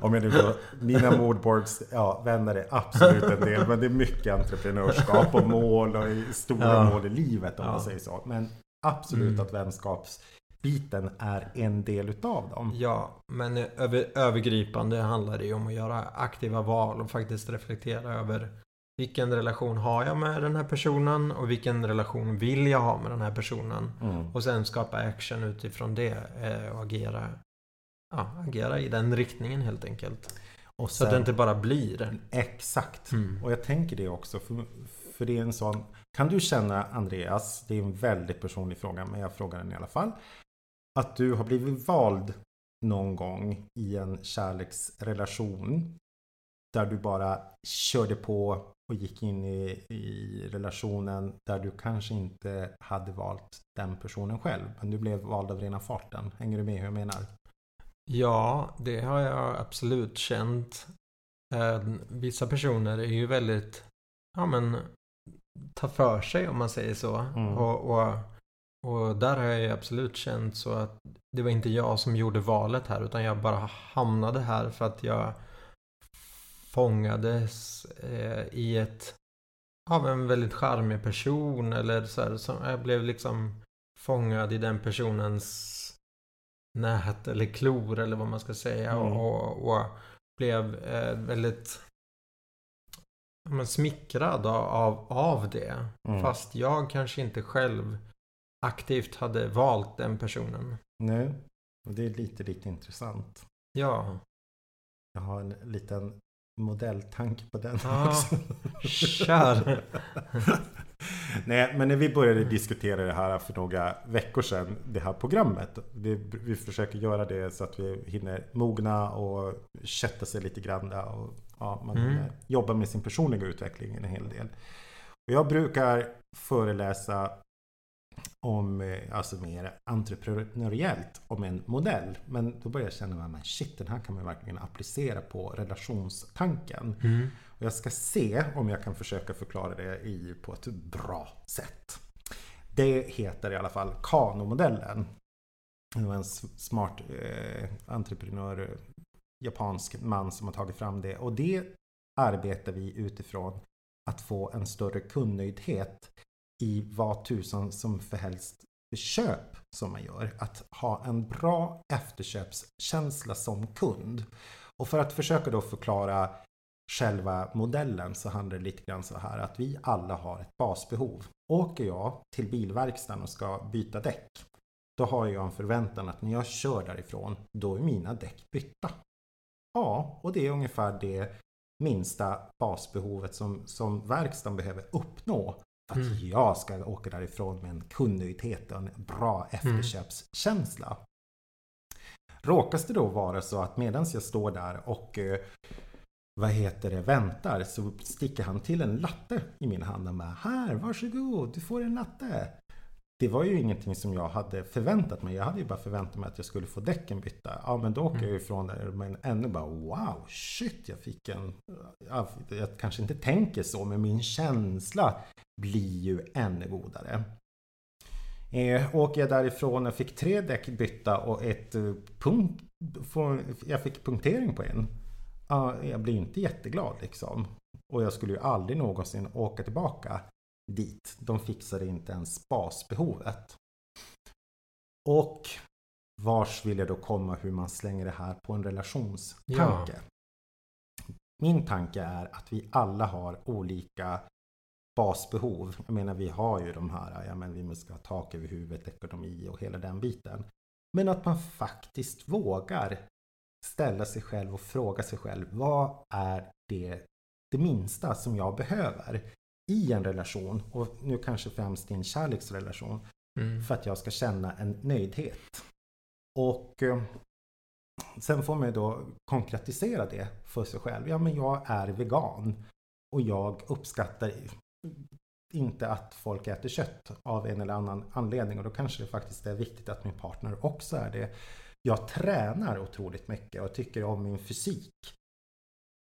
[0.00, 3.68] Om jag nu då, mina moodboards, ja, vänner är absolut en del.
[3.68, 6.84] Men det är mycket entreprenörskap och mål och stora Ja.
[6.90, 7.72] mål i livet om Ja.
[7.72, 8.22] man säger så.
[8.26, 8.48] Men
[8.86, 9.40] absolut Mm.
[9.40, 9.52] att
[10.66, 12.72] vänskapsbiten är en del utav dem.
[12.74, 18.14] Ja, men över, övergripande handlar det ju om att göra aktiva val och faktiskt reflektera
[18.14, 18.48] över
[18.98, 23.10] vilken relation har jag med den här personen och vilken relation vill jag ha med
[23.10, 23.92] den här personen.
[24.02, 24.34] Mm.
[24.34, 27.30] Och sen skapa action utifrån det eh, och agera,
[28.14, 30.40] ja, agera i den riktningen helt enkelt.
[30.78, 32.18] Och Så att det inte bara blir.
[32.30, 33.12] Exakt.
[33.12, 33.44] Mm.
[33.44, 34.38] Och jag tänker det också.
[34.38, 34.64] För,
[35.12, 35.84] för det är en sån...
[36.16, 39.74] Kan du känna Andreas, det är en väldigt personlig fråga men jag frågar den i
[39.74, 40.12] alla fall.
[40.96, 42.34] Att du har blivit vald
[42.84, 45.98] någon gång i en kärleksrelation.
[46.72, 52.76] Där du bara körde på och gick in i, i relationen där du kanske inte
[52.80, 54.64] hade valt den personen själv.
[54.80, 56.32] Men du blev vald av rena farten.
[56.38, 57.26] Hänger du med hur jag menar?
[58.10, 60.86] Ja, det har jag absolut känt.
[61.54, 63.84] Eh, vissa personer är ju väldigt,
[64.38, 64.76] ja men,
[65.74, 67.16] ta för sig om man säger så.
[67.16, 67.58] Mm.
[67.58, 68.18] Och, och,
[68.86, 70.98] och där har jag ju absolut känt så att
[71.36, 75.02] det var inte jag som gjorde valet här utan jag bara hamnade här för att
[75.02, 75.32] jag
[76.72, 79.14] fångades eh, i ett
[79.90, 83.62] av en väldigt charmig person eller så här, som jag blev liksom
[83.98, 85.76] fångad i den personens
[86.78, 89.12] nät eller klor eller vad man ska säga Mm.
[89.12, 89.86] och, och
[90.36, 91.82] blev eh, väldigt
[93.48, 95.88] men, smickrad av, av, av det.
[96.08, 96.20] Mm.
[96.20, 97.98] Fast jag kanske inte själv
[98.66, 100.76] aktivt hade valt den personen.
[101.04, 101.34] Nu,
[101.88, 103.46] och det är lite, lite intressant.
[103.78, 104.18] Ja,
[105.12, 106.18] Jag har en liten
[106.60, 108.36] modelltanke på den Ja, också.
[108.88, 109.84] kör.
[111.46, 115.78] Nej, men när vi började diskutera det här för några veckor sedan, det här programmet.
[115.94, 120.88] Vi, vi försöker göra det så att vi hinner mogna och kötta sig lite grann.
[120.88, 122.08] där Och, ja, man Mm.
[122.10, 124.48] hinner jobba med sin personliga utveckling en hel del.
[125.28, 127.30] Och jag brukar föreläsa
[128.40, 132.18] om, eh, alltså mer entreprenöriellt, om en modell.
[132.26, 136.96] Men då börjar jag känna, men shit, den här kan man verkligen applicera på relationstanken.
[137.02, 137.28] Mm.
[137.44, 142.00] Och jag ska se om jag kan försöka förklara det i, på ett bra sätt.
[142.74, 145.06] Det heter i alla fall Kano-modellen.
[145.94, 148.78] Det var en smart eh, entreprenör,
[149.44, 151.16] japansk man som har tagit fram det.
[151.16, 151.64] Och det
[152.20, 153.60] arbetar vi utifrån
[154.10, 156.10] att få en större kundnöjdhet
[156.62, 158.62] i vad tusan som för helst
[158.96, 160.36] köp som man gör.
[160.38, 164.24] Att ha en bra efterköpskänsla som kund.
[164.76, 166.30] Och för att försöka då förklara
[166.92, 171.26] själva modellen så handlar det lite grann så här att vi alla har ett basbehov.
[171.52, 174.28] Åker jag till bilverkstaden och ska byta däck
[174.96, 178.90] då har jag en förväntan att när jag kör därifrån då är mina däck bytta.
[179.72, 181.40] Ja, och det är ungefär det
[181.84, 185.60] minsta basbehovet som, som verkstaden behöver uppnå
[185.92, 186.28] att Mm.
[186.28, 190.96] jag ska åka därifrån med en kundnöjdhet och en bra efterköpskänsla.
[192.42, 195.38] Råkas det då vara så att medan jag står där och eh,
[196.40, 200.28] vad heter det, väntar så sticker han till en latte i min hand och bara
[200.28, 202.52] Här, varsågod, du får en latte.
[203.18, 205.34] Det var ju ingenting som jag hade förväntat mig.
[205.34, 207.60] Jag hade ju bara förväntat mig att jag skulle få däcken bytta.
[207.66, 208.90] Ja, men då åker jag ifrån där.
[208.90, 211.54] Men ännu bara wow, shit, jag fick en...
[212.08, 215.20] Ja, jag kanske inte tänker så, men min känsla
[215.60, 217.22] blir ju ännu godare.
[218.52, 222.62] Eh, åker jag därifrån och fick tre däck bytta och ett eh, punkt...
[223.66, 224.88] Jag fick punktering på en.
[225.48, 227.46] Ja, jag blir inte jätteglad liksom.
[227.92, 230.20] Och jag skulle ju aldrig någonsin åka tillbaka
[230.72, 231.16] dit.
[231.20, 233.56] De fixade inte ens basbehovet.
[235.08, 235.42] Och
[236.22, 240.00] vars vill jag då komma hur man slänger det här på en relationstanke?
[241.42, 244.20] Min tanke är att vi alla har olika
[244.96, 245.76] basbehov.
[245.86, 248.88] Jag menar vi har ju de här, ja men vi måste ha tak över huvudet,
[248.88, 250.44] ekonomi och hela den biten.
[250.96, 253.08] Men att man faktiskt vågar
[253.66, 257.06] ställa sig själv och fråga sig själv vad är det,
[257.50, 259.32] det minsta som jag behöver
[259.72, 263.00] i en relation och nu kanske främst i en kärleksrelation
[263.40, 263.62] Mm.
[263.62, 265.62] för att jag ska känna en nöjdhet.
[266.38, 267.02] Och eh,
[268.20, 271.08] sen får man ju då konkretisera det för sig själv.
[271.08, 272.64] Ja, men jag är vegan
[273.12, 274.32] och jag uppskattar
[275.54, 279.46] inte att folk äter kött av en eller annan anledning och då kanske det faktiskt
[279.46, 281.34] är viktigt att min partner också är det.
[281.82, 284.92] Jag tränar otroligt mycket och tycker om min fysik.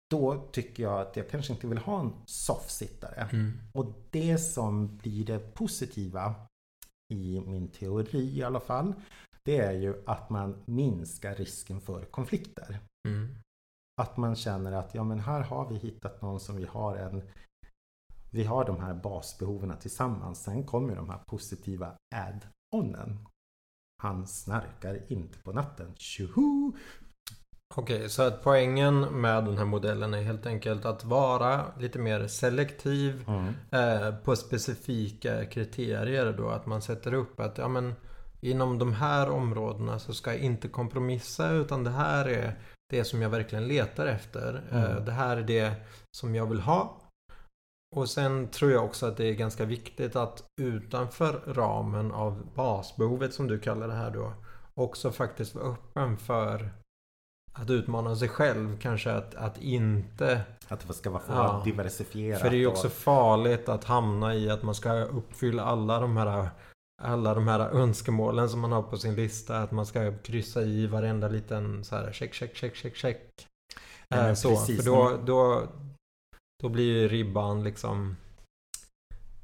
[0.10, 3.30] Då tycker jag att jag kanske inte vill ha en soffsittare.
[3.32, 3.52] Mm.
[3.74, 6.36] Och det som blir det positiva
[7.14, 8.94] i min teori i alla fall,
[9.44, 12.80] det är ju att man minskar risken för konflikter.
[13.08, 13.36] Mm.
[14.02, 17.22] Att man känner att ja men här har vi hittat någon som vi har en
[18.32, 20.44] vi har de här basbehoven tillsammans.
[20.44, 23.28] Sen kommer de här positiva add-onen.
[24.04, 25.94] Han snarkar inte på natten.
[25.96, 26.74] Tjoho!
[27.78, 32.28] Okej, så att poängen med den här modellen är helt enkelt att vara lite mer
[32.28, 33.54] selektiv Mm.
[33.72, 36.50] eh, på specifika kriterier då.
[36.50, 37.94] Att man sätter upp att ja, men,
[38.42, 42.60] inom de här områdena så ska jag inte kompromissa utan det här är
[42.90, 44.64] det som jag verkligen letar efter.
[44.72, 45.06] Eh, Mm.
[45.06, 45.72] det här är det
[46.18, 46.98] som jag vill ha.
[47.96, 53.34] Och sen tror jag också att det är ganska viktigt att utanför ramen av basbehovet
[53.34, 54.34] som du kallar det här då
[54.82, 56.70] också faktiskt vara öppen för
[57.58, 58.78] att utmana sig själv.
[58.80, 61.62] Kanske att, att inte Att det ska vara Ja.
[61.66, 62.42] diversifierat.
[62.42, 66.00] för det är ju och- också farligt att hamna i att man ska uppfylla alla
[66.00, 66.50] de här
[67.04, 69.58] alla de här önskemålen som man har på sin lista.
[69.58, 73.48] Att man ska kryssa i varenda liten så här check, check, check, check, check.
[74.10, 74.78] Men så, precis.
[74.84, 75.68] för då, då,
[76.64, 78.16] då blir ju ribban liksom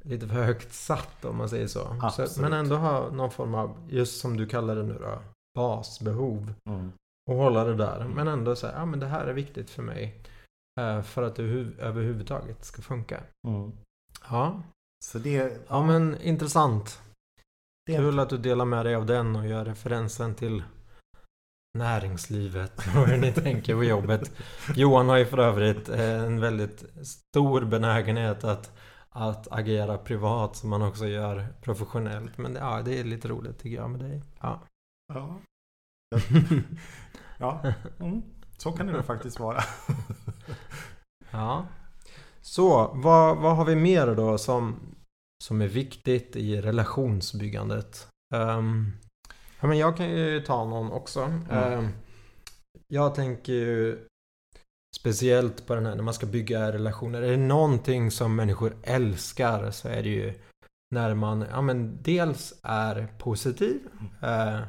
[0.01, 2.11] lite för högt satt om man säger så.
[2.27, 2.41] så.
[2.41, 5.19] Men ändå ha någon form av, just som du kallar det nu då,
[5.55, 6.53] basbehov.
[6.69, 6.91] Mm.
[7.29, 8.05] Och hålla det där.
[8.07, 10.19] Men ändå säga, ja men det här är viktigt för mig.
[10.79, 13.23] eh, För att det hu- överhuvudtaget ska funka.
[13.47, 13.71] Mm.
[14.29, 14.63] Ja,
[15.05, 17.01] Så det, ja men intressant.
[17.85, 20.63] det Kul att du delar med dig av den och gör referensen till
[21.77, 24.31] näringslivet och hur ni tänker på jobbet.
[24.75, 28.71] Johan har ju för övrigt eh, en väldigt stor benägenhet att,
[29.09, 32.37] att agera privat som man också gör professionellt.
[32.37, 34.21] Men ja, det är lite roligt tycker jag med dig.
[34.41, 34.59] Ja.
[35.13, 35.39] Ja.
[37.41, 37.61] Ja,
[37.99, 38.21] mm.
[38.57, 39.63] så kan det nog faktiskt vara.
[41.33, 41.65] Ja.
[42.41, 44.79] Så, vad, vad har vi mer då som,
[45.43, 48.07] som är viktigt i relationsbyggandet?
[48.35, 48.91] Ehm,
[49.59, 51.33] ja, men jag kan ju ta någon också.
[51.51, 51.87] Ehm,
[52.87, 54.07] jag tänker ju
[54.95, 57.21] speciellt på den här när man ska bygga relationer.
[57.21, 60.33] Är det någonting som människor älskar så är det ju
[60.95, 63.79] när man ja, men dels är positiv
[64.21, 64.59] eh,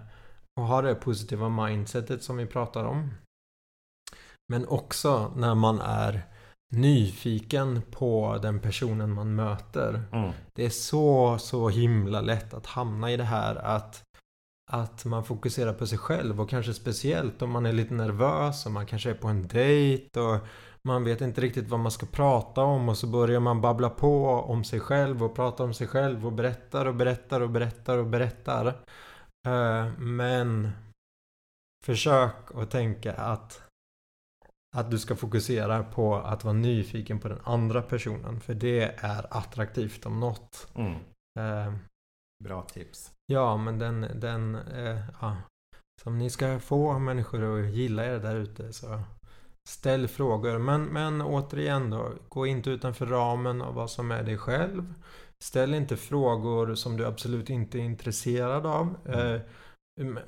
[0.62, 3.11] och har det positiva mindsetet som vi pratar om.
[4.53, 6.22] Men också när man är
[6.72, 10.03] nyfiken på den personen man möter.
[10.12, 10.33] Mm.
[10.55, 14.03] Det är så, så himla lätt att hamna i det här att,
[14.72, 18.72] att man fokuserar på sig själv och kanske speciellt om man är lite nervös och
[18.72, 20.38] man kanske är på en dejt och
[20.88, 24.27] man vet inte riktigt vad man ska prata om och så börjar man babbla på
[24.27, 28.07] om sig själv och prata om sig själv och berättar och berättar och berättar och
[28.07, 28.75] berättar.
[29.48, 30.70] Eh, Men
[31.85, 33.62] försök att tänka att
[34.76, 38.40] att du ska fokusera på att vara nyfiken på den andra personen.
[38.40, 40.68] För det är attraktivt om något.
[40.74, 40.94] Mm.
[41.38, 41.74] Eh,
[42.44, 43.12] Bra tips.
[43.26, 45.37] ja, men den, den eh, ja.
[46.02, 49.02] Som ni ska få människor att gilla er där ute så
[49.68, 50.59] ställ frågor.
[50.59, 54.94] Men, men återigen då, gå inte utanför ramen av vad som är dig själv.
[55.42, 58.96] Ställ inte frågor som du absolut inte är intresserad av.
[59.07, 59.35] Mm.
[59.35, 59.42] Eh,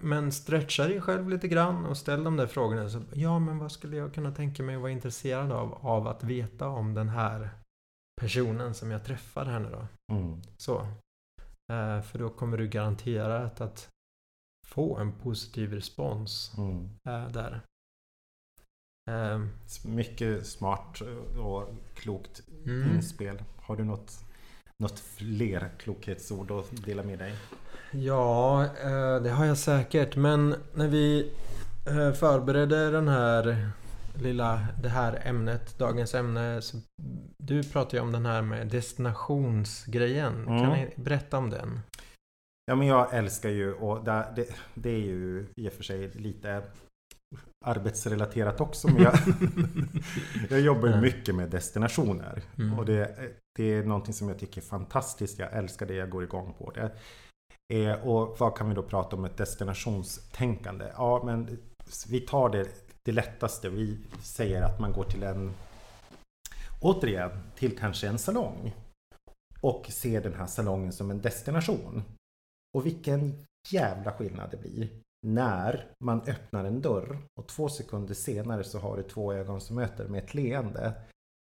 [0.01, 2.89] men stretcha dig själv lite grann och ställ de där frågorna.
[2.89, 5.75] Så, ja, men vad skulle jag kunna tänka mig att vara intresserad av?
[5.87, 7.51] Av att veta om den här
[8.21, 10.15] personen som jag träffar här nu då.
[10.15, 10.43] Mm.
[10.57, 10.81] Så.
[11.73, 13.89] Eh, för då kommer du garanterat att
[14.67, 16.91] få en positiv respons Mm.
[17.09, 17.61] eh, där.
[19.85, 21.01] Mycket smart
[21.39, 22.97] och klokt mm.
[22.97, 23.43] inspel.
[23.57, 24.24] Har du något,
[24.83, 27.35] något fler klokhetsord att dela med dig?
[27.91, 30.17] Ja, eh, det har jag säkert.
[30.17, 31.33] Men när vi
[31.87, 33.69] eh, förberedde den här
[34.23, 36.63] lilla, det här ämnet, dagens ämne.
[36.63, 36.77] Så
[37.39, 40.45] du pratade ju om den här med destinationsgrejen.
[40.45, 40.71] Kan Mm.
[40.71, 41.81] ni berätta om den?
[42.67, 46.09] Ja men jag älskar ju och det, det, det är ju i och för sig
[46.09, 46.63] lite
[47.65, 48.89] arbetsrelaterat också.
[48.89, 49.15] Men jag,
[50.51, 52.43] jag jobbar ju mycket med destinationer.
[52.59, 52.79] Mm.
[52.79, 53.19] Och det,
[53.57, 55.39] det är någonting som jag tycker är fantastiskt.
[55.39, 56.93] Jag älskar det, jag går igång på det.
[57.73, 60.85] Eh, och vad kan vi då prata om ett destinationstänkande?
[60.97, 61.59] Ja men
[62.09, 62.69] vi tar det,
[63.03, 63.69] det lättaste.
[63.69, 65.55] Vi säger att man går till en
[66.85, 68.75] Återigen till kanske en salong.
[69.61, 72.03] Och ser den här salongen som en destination.
[72.77, 74.89] Och vilken jävla skillnad det blir
[75.25, 79.77] när man öppnar en dörr och två sekunder senare så har du två ögon som
[79.77, 80.95] möter med ett leende.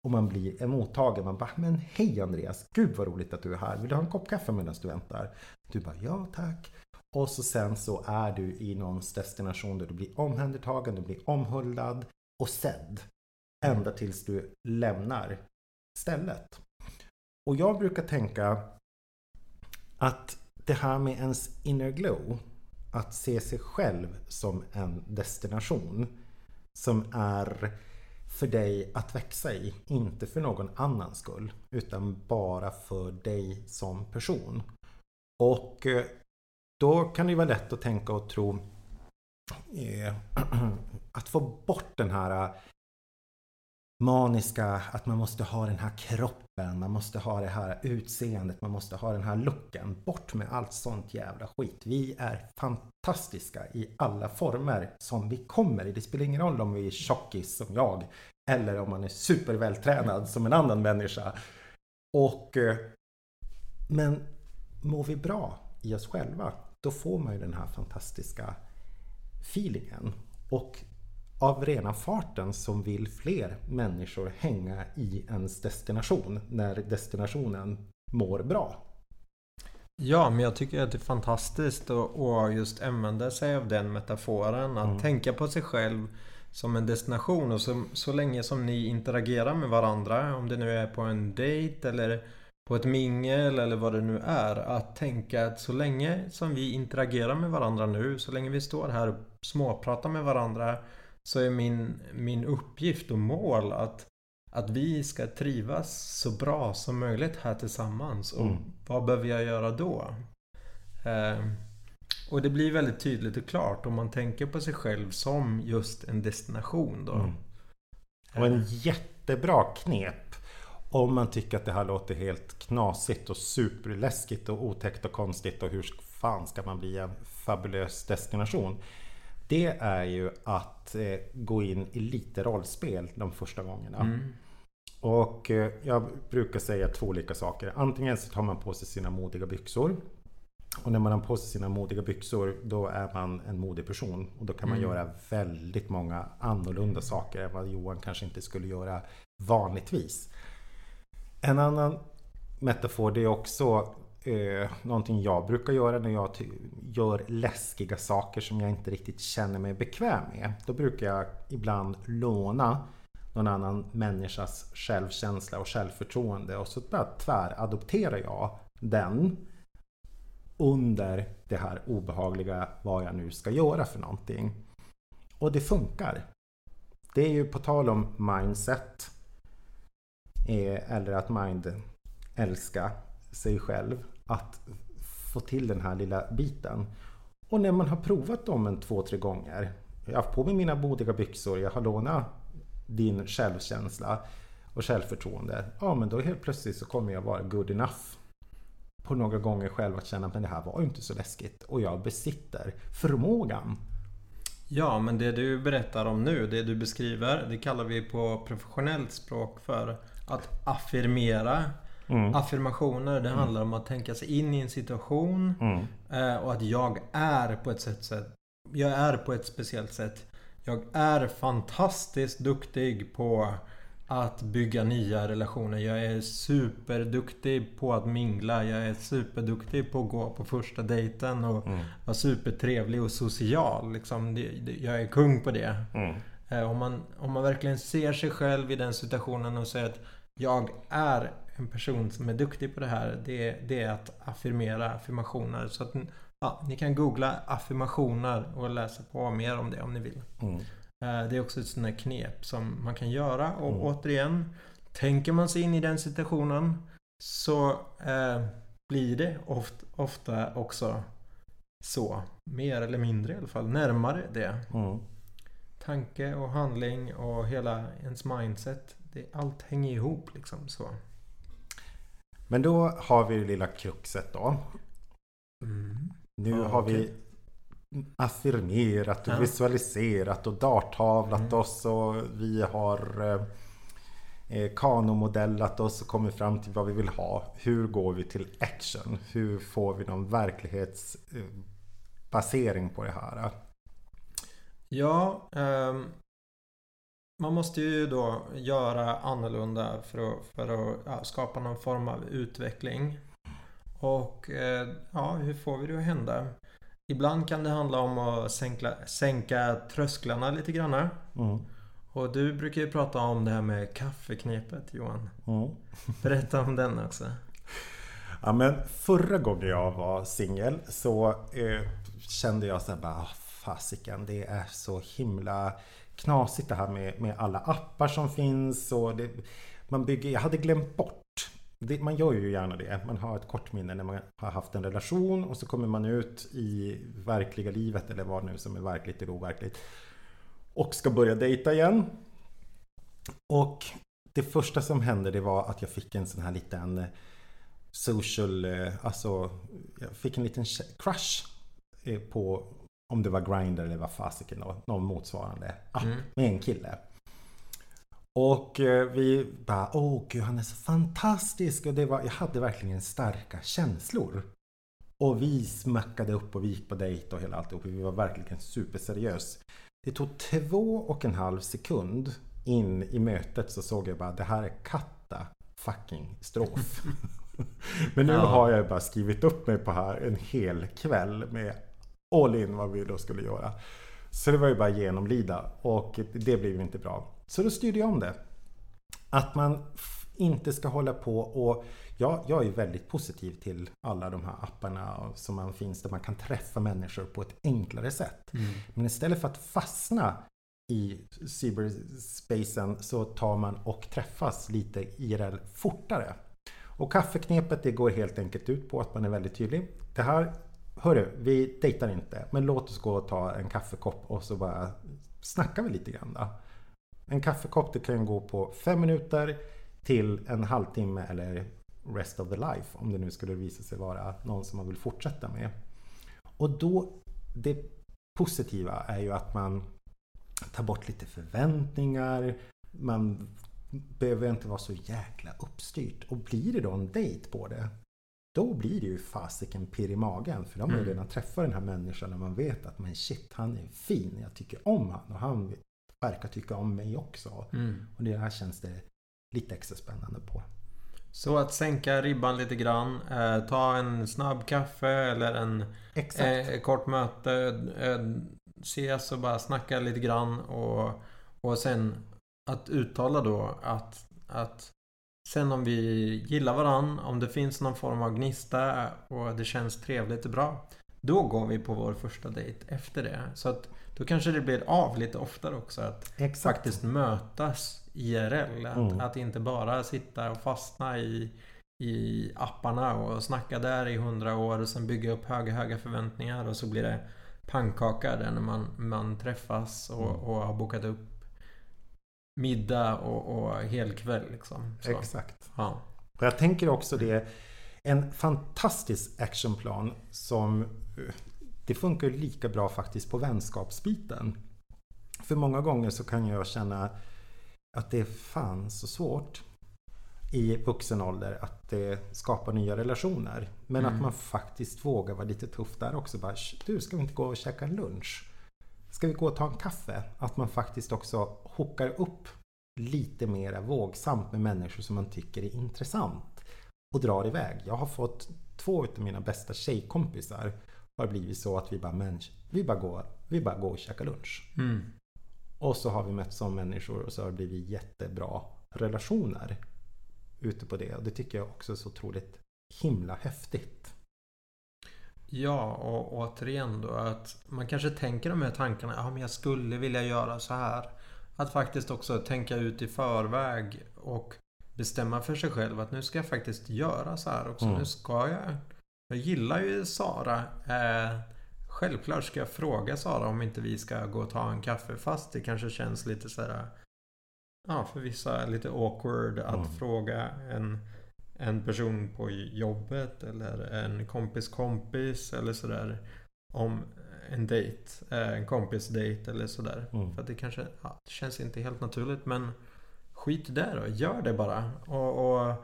[0.04, 1.26] Och man blir emottagen.
[1.26, 3.78] Man bara, men hej Andreas, gud vad roligt att du är här.
[3.78, 5.36] Vill du ha en kopp kaffe medan du väntar?
[5.72, 6.74] Du bara, ja tack.
[7.16, 11.30] Och så sen så är du i någons destination där du blir omhändertagen, du blir
[11.30, 12.06] omhuldad
[12.42, 13.00] och sedd.
[13.66, 15.38] Ända tills du lämnar
[16.00, 16.62] stället.
[17.50, 18.70] Och jag brukar tänka
[19.98, 22.40] att det här med ens inner glow,
[22.94, 26.08] att se sig själv som en destination
[26.74, 27.72] som är
[28.40, 34.06] för dig att växa i, inte för någon annans skull, utan bara för dig som
[34.06, 34.64] person.
[35.40, 36.06] Och eh,
[36.80, 38.60] då kan det vara lätt att tänka och tro
[39.74, 40.16] eh,
[41.12, 42.52] att få bort den här eh,
[44.04, 48.72] maniska, att man måste ha den här kroppen, man måste ha det här utseendet, man
[48.72, 50.04] måste ha den här looken.
[50.06, 51.82] Bort med allt sånt jävla skit.
[51.86, 55.92] Vi är fantastiska i alla former som vi kommer i.
[55.92, 58.04] Det spelar ingen roll om vi är tjockis som jag
[58.52, 61.34] eller om man är supervältränad som en annan människa.
[62.18, 62.78] Och eh,
[63.90, 64.24] Men
[64.82, 68.56] mår vi bra i oss själva, då får man ju den här fantastiska
[69.42, 70.14] feelingen.
[70.50, 70.84] Och
[71.44, 77.78] av rena farten så vill fler människor hänga i ens destination när destinationen
[78.12, 78.84] mår bra.
[79.96, 84.78] Ja, men jag tycker att det är fantastiskt att just använda sig av den metaforen.
[84.78, 85.00] Att Mm.
[85.00, 86.08] tänka på sig själv
[86.52, 90.70] som en destination och så, så länge som ni interagerar med varandra, om det nu
[90.72, 92.24] är på en dejt eller
[92.70, 94.56] på ett mingel eller vad det nu är.
[94.56, 98.88] Att tänka att så länge som vi interagerar med varandra nu, så länge vi står
[98.90, 100.78] här och småpratar med varandra
[101.30, 104.06] så är min, min uppgift och mål att,
[104.52, 108.34] att vi ska trivas så bra som möjligt här tillsammans.
[108.34, 108.64] Och Mm.
[108.88, 110.16] vad behöver jag göra då?
[111.06, 111.46] Eh,
[112.32, 116.04] och det blir väldigt tydligt och klart om man tänker på sig själv som just
[116.04, 117.14] en destination då.
[117.14, 117.34] Mm.
[118.36, 120.36] Och en jättebra knep
[120.90, 125.64] om man tycker att det här låter helt knasigt och superläskigt och otäckt och konstigt
[125.64, 128.78] och hur fan ska man bli en fabulös destination?
[129.48, 134.00] Det är ju att eh, gå in i lite rollspel de första gångerna.
[134.00, 134.20] Mm.
[135.02, 137.74] Och eh, jag brukar säga två olika saker.
[137.76, 139.96] Antingen så tar man på sig sina modiga byxor.
[140.84, 144.30] Och när man har på sig sina modiga byxor då är man en modig person.
[144.40, 144.90] Och då kan man Mm.
[144.90, 149.02] göra väldigt många annorlunda saker än vad Johan kanske inte skulle göra
[149.44, 150.30] vanligtvis.
[151.42, 152.00] En annan
[152.60, 153.96] metafor det är också
[154.28, 156.30] eh, någonting jag brukar göra när jag
[156.94, 160.54] gör läskiga saker som jag inte riktigt känner mig bekväm med.
[160.66, 162.88] Då brukar jag ibland låna
[163.34, 169.38] någon annan människas självkänsla och självförtroende och så bara tväradopterar jag den
[170.58, 174.52] under det här obehagliga vad jag nu ska göra för någonting.
[175.40, 176.26] Och det funkar.
[177.16, 179.12] Det är ju på tal om mindset
[180.50, 181.74] eh, eller att mind
[182.36, 182.92] älska
[183.32, 184.62] sig själv att
[185.34, 186.86] få till den här lilla biten.
[187.50, 189.74] Och när man har provat dem en två, tre gånger.
[190.06, 192.26] Jag har haft på mig mina modiga byxor, jag har lånat
[192.88, 194.20] din självkänsla
[194.74, 195.66] och självförtroende.
[195.82, 198.18] Ja, men då helt plötsligt så kommer jag vara good enough
[199.04, 201.64] på några gånger själv att känna att det här var inte så läskigt.
[201.64, 203.78] Och jag besitter förmågan.
[204.68, 209.12] Ja, men det du berättar om nu, det du beskriver, det kallar vi på professionellt
[209.12, 209.98] språk för
[210.28, 211.64] att affirmera.
[212.08, 212.36] Mm.
[212.36, 215.88] Affirmationer, det handlar om att tänka sig in i en situation mm.
[216.10, 218.12] Eh, och att jag är på ett sätt,
[218.74, 220.26] jag är på ett speciellt sätt.
[220.64, 223.54] Jag är fantastiskt duktig på
[224.08, 225.78] att bygga nya relationer.
[225.78, 228.64] Jag är superduktig på att mingla.
[228.64, 231.80] Jag är superduktig på att gå på första dejten och mm.
[232.06, 233.94] vara supertrevlig och social.
[233.94, 234.38] Liksom,
[234.82, 235.76] jag är kung på det.
[235.94, 236.16] Mm.
[236.50, 240.00] Eh, om, man, om man verkligen ser sig själv i den situationen och säger att
[240.34, 243.22] jag är en person som är duktig på det här.
[243.26, 245.68] Det, det är att affirmera affirmationer.
[245.68, 245.94] Så att
[246.40, 250.22] ja, ni kan googla affirmationer och läsa på mer om det om ni vill.
[250.42, 250.56] Mm.
[251.06, 253.56] Eh, det är också ett sånt här knep som man kan göra.
[253.56, 253.82] Och mm.
[253.82, 254.56] återigen,
[254.92, 256.88] tänker man sig in i den situationen
[257.24, 257.72] så
[258.06, 258.46] eh,
[258.90, 261.04] blir det ofta, ofta också
[261.86, 262.24] så.
[262.52, 263.68] Mer eller mindre i alla fall.
[263.68, 264.58] Närmare det.
[264.74, 265.00] Mm.
[265.80, 268.96] Tanke och handling och hela ens mindset.
[269.14, 270.90] Det, allt hänger ihop liksom så.
[272.48, 274.58] Men då har vi det lilla kruxet då.
[275.64, 276.14] Mm.
[276.36, 276.96] Nu ah, har okay.
[276.96, 277.14] vi
[278.16, 279.40] affirmerat och ja.
[279.40, 281.54] visualiserat och darttavlat mm.
[281.54, 283.42] oss och vi har eh,
[284.58, 287.54] eh, kanomodellat oss och kommit fram till vad vi vill ha.
[287.56, 289.18] Hur går vi till action?
[289.32, 293.52] Hur får vi någon verklighetsbasering på det här?
[294.90, 295.96] Ja, eh,
[297.40, 302.24] man måste ju då göra annorlunda för att, för att ja, skapa någon form av
[302.26, 303.20] utveckling.
[304.00, 306.48] Och eh, ja, hur får vi det att hända?
[307.08, 310.94] Ibland kan det handla om att sänka, sänka trösklarna lite grann.
[310.94, 311.60] Mm.
[312.14, 315.30] Och du brukar ju prata om det här med kaffeknepet Johan.
[315.48, 315.70] Mm.
[316.22, 317.26] Berätta om den också.
[318.42, 323.30] Ja men förra gången jag var singel så eh, kände jag så här bara ah,
[323.36, 325.74] fasiken det är så himla
[326.16, 329.30] knasigt det här med, med alla appar som finns och det,
[329.88, 331.24] man bygger, jag hade glömt bort
[331.88, 333.02] det, man gör ju gärna det.
[333.08, 336.06] Man har ett kort minne när man har haft en relation och så kommer man
[336.06, 339.78] ut i verkliga livet eller vad nu som är verkligt eller overkligt.
[340.74, 342.06] Och ska börja dejta igen.
[343.54, 343.86] Och
[344.34, 347.06] det första som hände det var att jag fick en sån här liten eh,
[347.92, 349.50] social, eh, alltså
[350.00, 350.66] jag fick en liten
[351.00, 351.48] crush
[352.04, 352.68] eh, på
[353.14, 356.18] om det var Grindr eller vad fasiken då, någon motsvarande app mm.
[356.36, 356.98] med en kille.
[358.40, 361.86] Och eh, vi bara, åh gud han är så fantastisk.
[361.86, 364.44] Och det var, jag hade verkligen starka känslor.
[365.24, 367.86] Och vi smackade upp och vi gick på dejt och hela alltihop.
[367.86, 369.60] Vi var verkligen superseriös.
[370.06, 372.32] Det tog två och en halv sekund
[372.66, 377.04] in i mötet så såg jag bara, det här är katta fucking strof.
[378.16, 378.40] Men nu ja.
[378.40, 381.76] har jag bara skrivit upp mig på här en hel kväll med
[382.34, 383.72] all in vad vi då skulle göra.
[384.32, 387.36] Så det var ju bara genomlida och det blev inte bra.
[387.48, 388.34] Så då styrde jag om det.
[389.30, 389.86] Att man
[390.36, 391.86] inte ska hålla på och
[392.18, 396.20] ja, jag är väldigt positiv till alla de här apparna som man finns där man
[396.20, 398.54] kan träffa människor på ett enklare sätt.
[398.54, 398.66] Mm.
[398.94, 400.44] Men istället för att fastna
[400.92, 401.18] i
[401.48, 406.34] cyberspacen så tar man och träffas lite IRL fortare.
[406.98, 409.88] Och kaffeknepet det går helt enkelt ut på att man är väldigt tydlig.
[410.16, 410.54] Det här,
[410.96, 414.92] hörru, vi dejtar inte, men låt oss gå och ta en kaffekopp och så bara
[415.42, 416.48] snackar vi lite grann då.
[417.26, 419.58] En kaffekopp det kan gå på fem minuter
[420.04, 421.66] till en halvtimme eller
[422.16, 424.98] rest of the life om det nu skulle visa sig vara någon som man vill
[424.98, 425.70] fortsätta med.
[426.58, 427.14] Och då,
[427.56, 427.86] det
[428.40, 429.84] positiva är ju att man
[430.72, 432.58] tar bort lite förväntningar.
[432.92, 433.50] Man
[434.20, 436.24] behöver inte vara så jäkla uppstyrt.
[436.30, 437.90] Och blir det då en dejt på det,
[438.56, 440.66] då blir det ju fasiken pirr i magen.
[440.66, 441.14] För de har ju mm.
[441.14, 444.38] redan träffat den här människan och man vet att men shit, han är fin.
[444.42, 445.76] Jag tycker om han och han
[446.22, 447.66] verkar tycka om mig också.
[447.74, 448.06] Mm.
[448.18, 449.02] Och det här känns det
[449.56, 450.64] lite extra spännande på.
[451.32, 453.22] Så att sänka ribban lite grann.
[453.22, 455.86] Eh, ta en snabb kaffe eller en
[456.38, 457.54] eh, kort möte.
[458.00, 458.20] Eh,
[458.82, 460.60] ses och bara snacka lite grann.
[460.60, 461.22] Och,
[461.62, 462.16] och sen
[462.72, 464.92] att uttala då att, att
[465.48, 465.96] sen om vi
[466.48, 470.88] gillar varann, om det finns någon form av gnista och det känns trevligt och bra.
[471.22, 473.40] Då går vi på vår första dejt efter det.
[473.54, 476.02] Så att då kanske det blir av lite oftare också.
[476.02, 476.76] Att Exakt.
[476.76, 478.86] faktiskt mötas IRL.
[478.86, 479.20] Att, mm.
[479.20, 481.50] att inte bara sitta och fastna i,
[482.04, 486.68] i apparna och snacka där i hundra år och sen bygga upp höga, höga förväntningar
[486.68, 487.20] och så blir det
[487.66, 490.42] pannkaka där när man, man träffas och, mm.
[490.42, 491.33] och har bokat upp
[492.56, 494.52] middag och, och helkväll.
[494.52, 494.96] Liksom.
[495.02, 495.12] Så.
[495.12, 495.70] Exakt.
[495.78, 496.02] Ja.
[496.40, 497.48] Och jag tänker också det
[498.04, 500.86] en fantastisk actionplan som
[501.88, 504.58] det funkar lika bra faktiskt på vänskapsbiten.
[505.44, 507.10] För många gånger så kan jag känna
[507.98, 509.64] att det är fan så svårt.
[510.52, 513.70] i vuxen ålder att det skapar nya relationer.
[513.88, 514.16] Men Mm.
[514.16, 516.38] att man faktiskt vågar vara lite tuff där också.
[516.38, 518.46] Bara, du, ska vi inte gå och käka lunch?
[519.12, 520.24] Ska vi gå och ta en kaffe?
[520.40, 522.48] Att man faktiskt också hookar upp
[523.00, 526.62] lite mera vågsamt med människor som man tycker är intressant.
[527.16, 527.82] Och drar iväg.
[527.86, 530.74] Jag har fått två av mina bästa tjejkompisar
[531.18, 534.26] har blivit så att vi bara, men, vi bara, går, vi bara går och käkar
[534.26, 534.74] lunch.
[534.78, 535.02] Mm.
[535.80, 538.62] Och så har vi mött som människor och så har det blivit jättebra
[538.96, 539.78] relationer
[540.60, 541.16] ute på det.
[541.16, 542.60] Och det tycker jag också är så otroligt
[543.02, 544.16] himla häftigt.
[545.46, 549.14] Ja, och återigen då att man kanske tänker de här tankarna.
[549.16, 551.10] Ja, men jag skulle vilja göra så här.
[551.56, 554.56] Att faktiskt också tänka ut i förväg och
[554.94, 557.86] bestämma för sig själv att nu ska jag faktiskt göra så här också.
[557.86, 557.98] Mm.
[557.98, 558.76] Nu ska jag.
[559.28, 560.58] Jag gillar ju Sara.
[560.86, 561.40] Eh,
[561.90, 565.18] självklart ska jag fråga Sara om inte vi ska gå och ta en kaffe.
[565.18, 566.88] Fast det kanske känns lite så här.
[567.88, 569.90] Ja, för vissa lite awkward att Mm.
[570.00, 571.00] fråga en
[571.60, 576.18] en person på jobbet eller en kompis kompis eller sådär
[576.74, 577.04] om
[577.50, 580.06] en dejt, eh, en kompis dejt eller sådär.
[580.14, 580.34] Mm.
[580.34, 582.72] För att det kanske ja, det känns inte helt naturligt men
[583.34, 584.92] skit det då, gör det bara.
[585.08, 585.76] Och, och,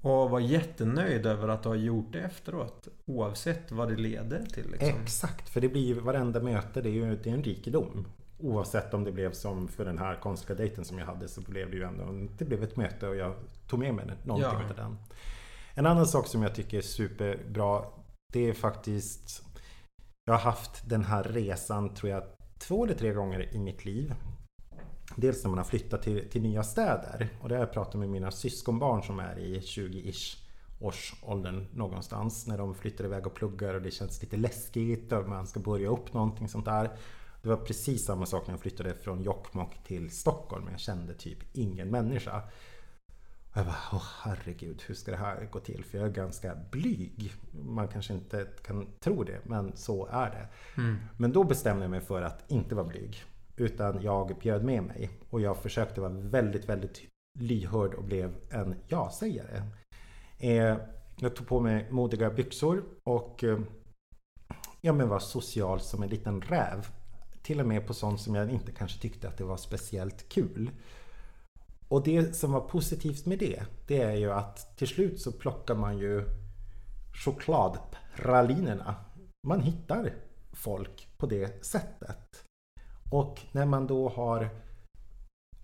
[0.00, 2.88] och var jättenöjd över att du har gjort det efteråt.
[3.04, 4.70] Oavsett vad det leder till.
[4.70, 4.88] Liksom.
[4.88, 8.06] Exakt, för det blir ju varenda möte, det är ju det är en rikedom.
[8.38, 11.70] Oavsett om det blev som för den här konstiga dejten som jag hade så blev
[11.70, 13.34] det ju ändå det blev ett möte och jag
[13.68, 14.70] tog med mig någonting Ja.
[14.70, 14.96] av den.
[15.74, 17.82] En annan sak som jag tycker är superbra
[18.32, 19.45] det är faktiskt
[20.28, 22.22] jag har haft den här resan tror jag
[22.58, 24.14] två eller tre gånger i mitt liv.
[25.16, 28.08] Dels när man har flyttat till, till nya städer och det har jag pratat med
[28.08, 30.36] mina syskonbarn som är i 20-ish
[30.80, 35.46] årsåldern någonstans när de flyttar iväg och pluggar och det känns lite läskigt och man
[35.46, 36.90] ska börja upp någonting sånt där.
[37.42, 40.68] Det var precis samma sak när jag flyttade från Jokkmokk till Stockholm.
[40.70, 42.42] Jag kände typ ingen människa.
[43.56, 45.84] Jag bara, åh herregud, hur ska det här gå till?
[45.84, 47.32] För jag är ganska blyg.
[47.52, 50.48] Man kanske inte kan tro det, men så är det.
[50.82, 50.96] Mm.
[51.16, 53.24] Men då bestämde jag mig för att inte vara blyg.
[53.56, 55.10] Utan jag bjöd med mig.
[55.30, 57.02] Och jag försökte vara väldigt, väldigt
[57.38, 59.62] lyhörd och blev en ja-sägare.
[60.38, 60.76] Eh,
[61.16, 63.58] jag tog på mig modiga byxor och eh,
[64.80, 66.86] ja, men var social som en liten räv.
[67.42, 70.70] Till och med på sånt som jag inte kanske tyckte att det var speciellt kul.
[71.88, 75.74] Och det som var positivt med det, det är ju att till slut så plockar
[75.74, 76.24] man ju
[77.24, 78.94] chokladpralinerna.
[79.46, 80.12] Man hittar
[80.52, 82.44] folk på det sättet.
[83.12, 84.48] Och när man då har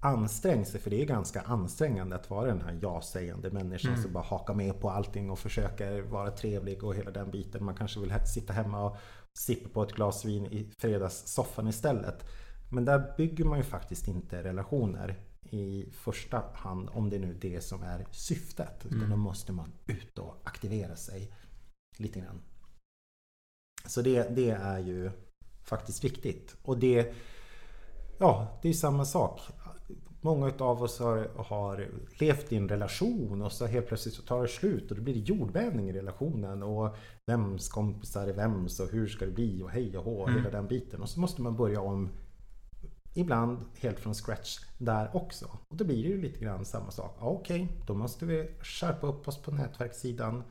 [0.01, 4.03] ansträngt sig, för det är ganska ansträngande att vara den här ja-sägande människan Mm.
[4.03, 7.65] som bara hakar med på allting och försöker vara trevlig och hela den biten.
[7.65, 8.97] Man kanske vill sitta hemma och
[9.39, 12.25] sippa på ett glas vin i fredagssoffan istället.
[12.71, 15.19] Men där bygger man ju faktiskt inte relationer
[15.53, 18.85] i första hand om det är nu det som är syftet.
[18.87, 19.11] Utan Mm.
[19.11, 21.33] då måste man ut och aktivera sig
[21.99, 22.43] lite grann.
[23.87, 25.11] Så det, det är ju
[25.65, 26.57] faktiskt viktigt.
[26.63, 27.15] Och det,
[28.19, 29.41] ja, det är samma sak.
[30.25, 31.89] Många av oss har, har
[32.21, 35.15] levt i en relation och så helt plötsligt så tar det slut och det blir
[35.17, 36.63] jordbävning i relationen.
[36.63, 36.97] Och
[37.27, 40.39] vems kompisar är vems och hur ska det bli och hej och hå, Mm.
[40.39, 41.03] hela den biten.
[41.03, 42.11] Och så måste man börja om
[43.15, 45.47] ibland helt från scratch där också.
[45.69, 47.17] Och då blir det ju lite grann samma sak.
[47.21, 50.43] Ja, Okej, då måste vi skärpa upp oss på nätverkssidan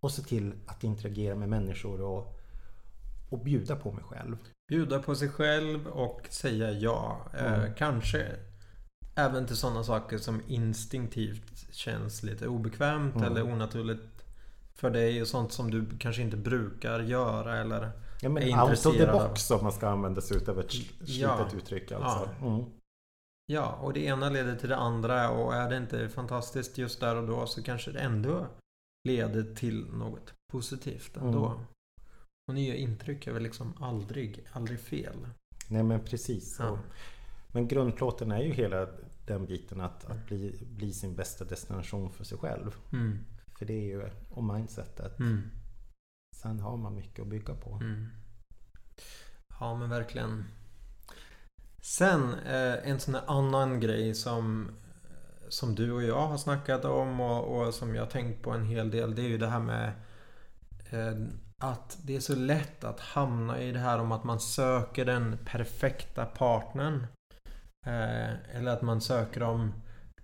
[0.00, 2.38] och se till att interagera med människor och,
[3.30, 4.36] och bjuda på mig själv.
[4.68, 7.18] Bjuda på sig själv och säga ja.
[7.38, 7.74] Eh, Mm.
[7.74, 8.26] kanske
[9.14, 13.26] även till sådana saker som instinktivt känns lite obekvämt Mm.
[13.26, 14.24] eller onaturligt
[14.74, 17.90] för dig och sånt som du kanske inte brukar göra eller
[18.22, 19.28] Ja, men är out of the av.
[19.28, 21.36] box om man ska använda sig av ett sl- Ja.
[21.36, 21.92] slitet uttryck.
[21.92, 22.30] Alltså.
[22.46, 22.64] Mm.
[23.46, 27.16] Ja, och det ena leder till det andra och är det inte fantastiskt just där
[27.16, 28.46] och då så kanske det ändå
[29.08, 31.46] leder till något positivt ändå.
[31.46, 31.60] Mm.
[32.48, 35.26] Och nya intryck är väl liksom aldrig, aldrig fel.
[35.68, 36.56] Nej men precis.
[36.58, 36.78] Ja.
[37.52, 38.86] Men grundplåten är ju hela
[39.26, 42.76] den biten att, att bli, bli sin bästa destination för sig själv.
[42.92, 43.18] Mm.
[43.58, 45.18] För det är ju och mindsetet.
[45.18, 45.40] Mm.
[46.42, 47.74] Sen har man mycket att bygga på.
[47.74, 48.08] Mm.
[49.60, 50.44] Ja men verkligen.
[51.82, 54.68] Sen eh, en sån här annan grej som,
[55.04, 58.50] eh, som du och jag har snackat om och, och som jag har tänkt på
[58.50, 59.14] en hel del.
[59.14, 59.92] Det är ju det här med
[60.90, 61.26] eh,
[61.58, 65.38] att det är så lätt att hamna i det här om att man söker den
[65.44, 67.06] perfekta partnern.
[67.86, 69.72] Eh, eller att man söker de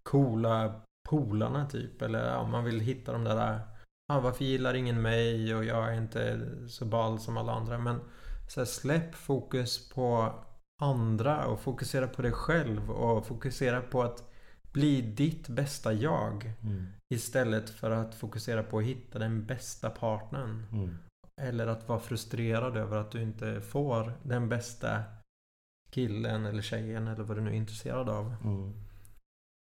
[0.02, 2.02] coola polarna typ.
[2.02, 3.75] Eller ja, man vill hitta de där
[4.12, 7.78] ah, varför gillar ingen mig och jag är inte så ball som alla andra.
[7.78, 8.00] Men
[8.48, 10.34] så här, släpp fokus på
[10.82, 14.32] andra och fokusera på dig själv och fokusera på att
[14.72, 16.52] bli ditt bästa jag.
[16.62, 16.86] Mm.
[17.14, 20.66] Istället för att fokusera på att hitta den bästa partnern.
[20.72, 20.98] Mm.
[21.40, 25.02] Eller att vara frustrerad över att du inte får den bästa
[25.90, 28.34] killen eller tjejen eller vad du nu är intresserad av.
[28.44, 28.72] Mm.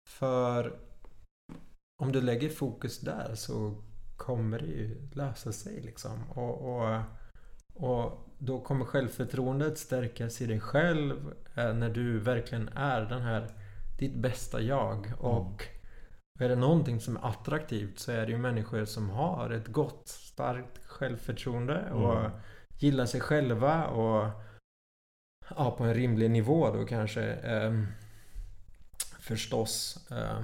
[0.10, 0.80] För
[2.02, 3.84] om du lägger fokus där så
[4.18, 6.24] kommer det ju lösa sig liksom.
[6.32, 7.01] Och, och,
[7.74, 13.47] och då kommer självförtroendet stärkas i dig själv eh, när du verkligen är den här
[13.99, 15.13] ditt bästa jag.
[15.20, 15.68] Och
[16.39, 20.07] är det någonting som är attraktivt så är det ju människor som har ett gott,
[20.07, 22.32] starkt självförtroende och Mm.
[22.80, 24.32] gillar sig själva och
[25.55, 27.24] ja, på en rimlig nivå då kanske.
[27.34, 27.84] Eh,
[29.20, 30.07] förstås.
[30.11, 30.43] Eh,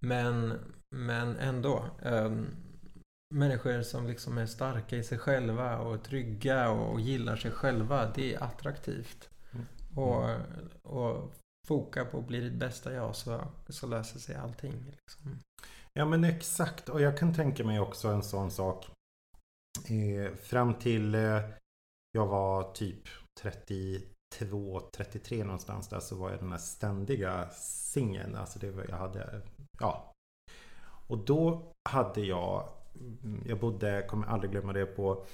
[0.00, 0.58] men,
[0.96, 1.84] men ändå.
[2.02, 2.32] Eh,
[3.34, 8.12] människor som liksom är starka i sig själva och trygga och gillar sig själva.
[8.14, 9.28] Det är attraktivt.
[9.52, 9.66] Mm.
[9.94, 10.30] Och,
[10.82, 11.32] och
[11.68, 14.84] foka på att bli ditt bästa jag så, så löser sig allting.
[14.86, 15.38] Liksom.
[15.92, 18.86] Ja men exakt och jag kan tänka mig också en sån sak.
[19.88, 21.40] Eh, fram till eh,
[22.12, 23.08] jag var typ
[23.42, 27.50] 32, 33 någonstans där så var jag den här ständiga
[27.92, 28.34] singeln.
[28.34, 29.42] Alltså det var, jag hade,
[29.80, 30.09] ja.
[31.10, 32.68] Och då hade jag,
[33.46, 35.24] jag bodde, kommer aldrig glömma det, på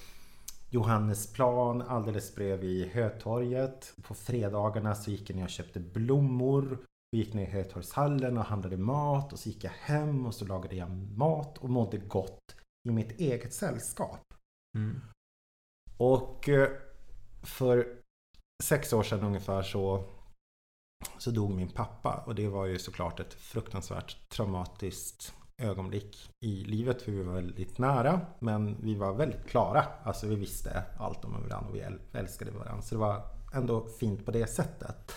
[0.70, 3.95] Johannesplan alldeles bredvid Hötorget.
[4.03, 6.79] På fredagarna så gick jag ner och köpte blommor.
[7.11, 10.45] Vi gick ner i Hötorgshallen och handlade mat och så gick jag hem och så
[10.45, 12.57] lagade jag mat och mådde gott
[12.89, 14.35] i mitt eget sällskap.
[14.79, 15.01] Mm.
[15.97, 16.70] Och eh,
[17.43, 17.99] för
[18.62, 20.05] sex år sedan ungefär så,
[21.18, 27.03] så dog min pappa och det var ju såklart ett fruktansvärt traumatiskt ögonblick i livet
[27.03, 29.85] för vi var väldigt nära men vi var väldigt klara.
[30.03, 32.83] Alltså vi visste allt om varandra och vi älskade varandra.
[32.83, 33.23] Så det var
[33.55, 35.13] ändå fint på det sättet.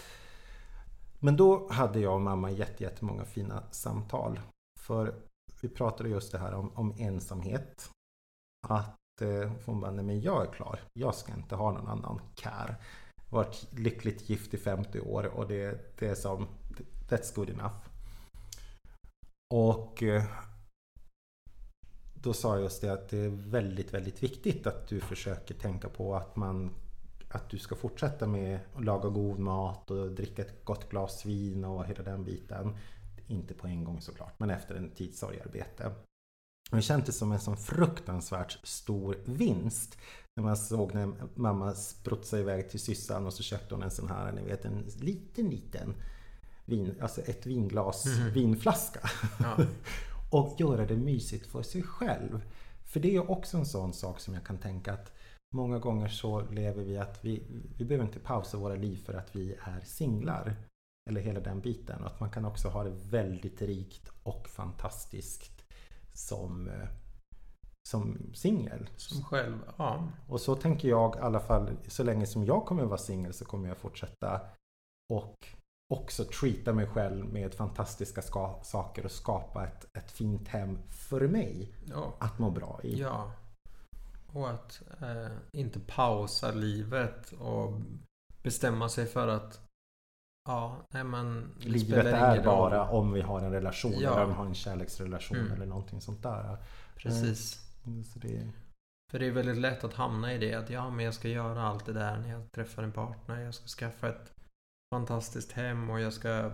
[1.19, 4.39] Men då hade jag och mamma jättemånga fina samtal.
[4.79, 5.15] För
[5.61, 7.89] vi pratade just det här om, om ensamhet.
[8.67, 10.79] Att eh, hon bara, nej men jag är klar.
[10.93, 12.75] Jag ska inte ha någon annan kär.
[13.29, 16.47] Varit lyckligt gift i 50 år och det, det är som,
[17.09, 17.88] that's good enough.
[19.53, 20.23] Och eh,
[22.13, 25.89] då sa jag just det att det är väldigt, väldigt viktigt att du försöker tänka
[25.89, 26.75] på att man
[27.31, 31.65] att du ska fortsätta med att laga god mat och dricka ett gott glas vin
[31.65, 32.77] och hela den biten.
[33.27, 35.85] Inte på en gång såklart, men efter en tids sorgarbete.
[36.71, 39.97] Och Det kändes som en sån fruktansvärt stor vinst.
[40.35, 44.09] När man såg när mamma sprutsade iväg till syssan och så köpte hon en sån
[44.09, 45.95] här, ni vet en liten, liten
[46.69, 48.31] vin, alltså ett vinglas Mhm.
[48.33, 48.99] vinflaska.
[49.39, 49.57] Ja.
[50.31, 52.41] och göra det mysigt för sig själv.
[52.85, 55.11] För det är också en sån sak som jag kan tänka att
[55.55, 57.43] många gånger så lever vi att vi,
[57.77, 60.55] vi behöver inte pausa våra liv för att vi är singlar.
[61.09, 62.01] Eller hela den biten.
[62.01, 65.63] Och att man kan också ha det väldigt rikt och fantastiskt
[66.13, 66.87] som, eh,
[67.89, 68.89] som singel.
[68.95, 70.07] Som själv, ja.
[70.27, 73.45] Och så tänker jag i alla fall så länge som jag kommer vara singel så
[73.45, 74.41] kommer jag fortsätta
[75.13, 75.47] och
[75.93, 81.27] också treata mig själv med fantastiska ska- saker och skapa ett, ett fint hem för
[81.27, 82.13] mig ja.
[82.19, 82.99] att må bra i.
[83.01, 83.31] Ja.
[84.33, 87.81] Och att eh, inte pausa livet och
[88.43, 89.61] bestämma sig för att
[90.49, 92.45] ja, nej men Livet är ingen roll.
[92.45, 94.11] bara om vi har en relation Ja.
[94.11, 95.51] eller om vi har en kärleksrelation Mm.
[95.51, 96.57] eller någonting sånt där.
[96.95, 97.65] Precis.
[97.85, 98.51] Mm, Så det,
[99.11, 101.63] För det är väldigt lätt att hamna i det att ja, men jag ska göra
[101.63, 103.39] allt det där när jag träffar en partner.
[103.39, 104.33] Jag ska skaffa ett
[104.93, 106.51] fantastiskt hem och jag ska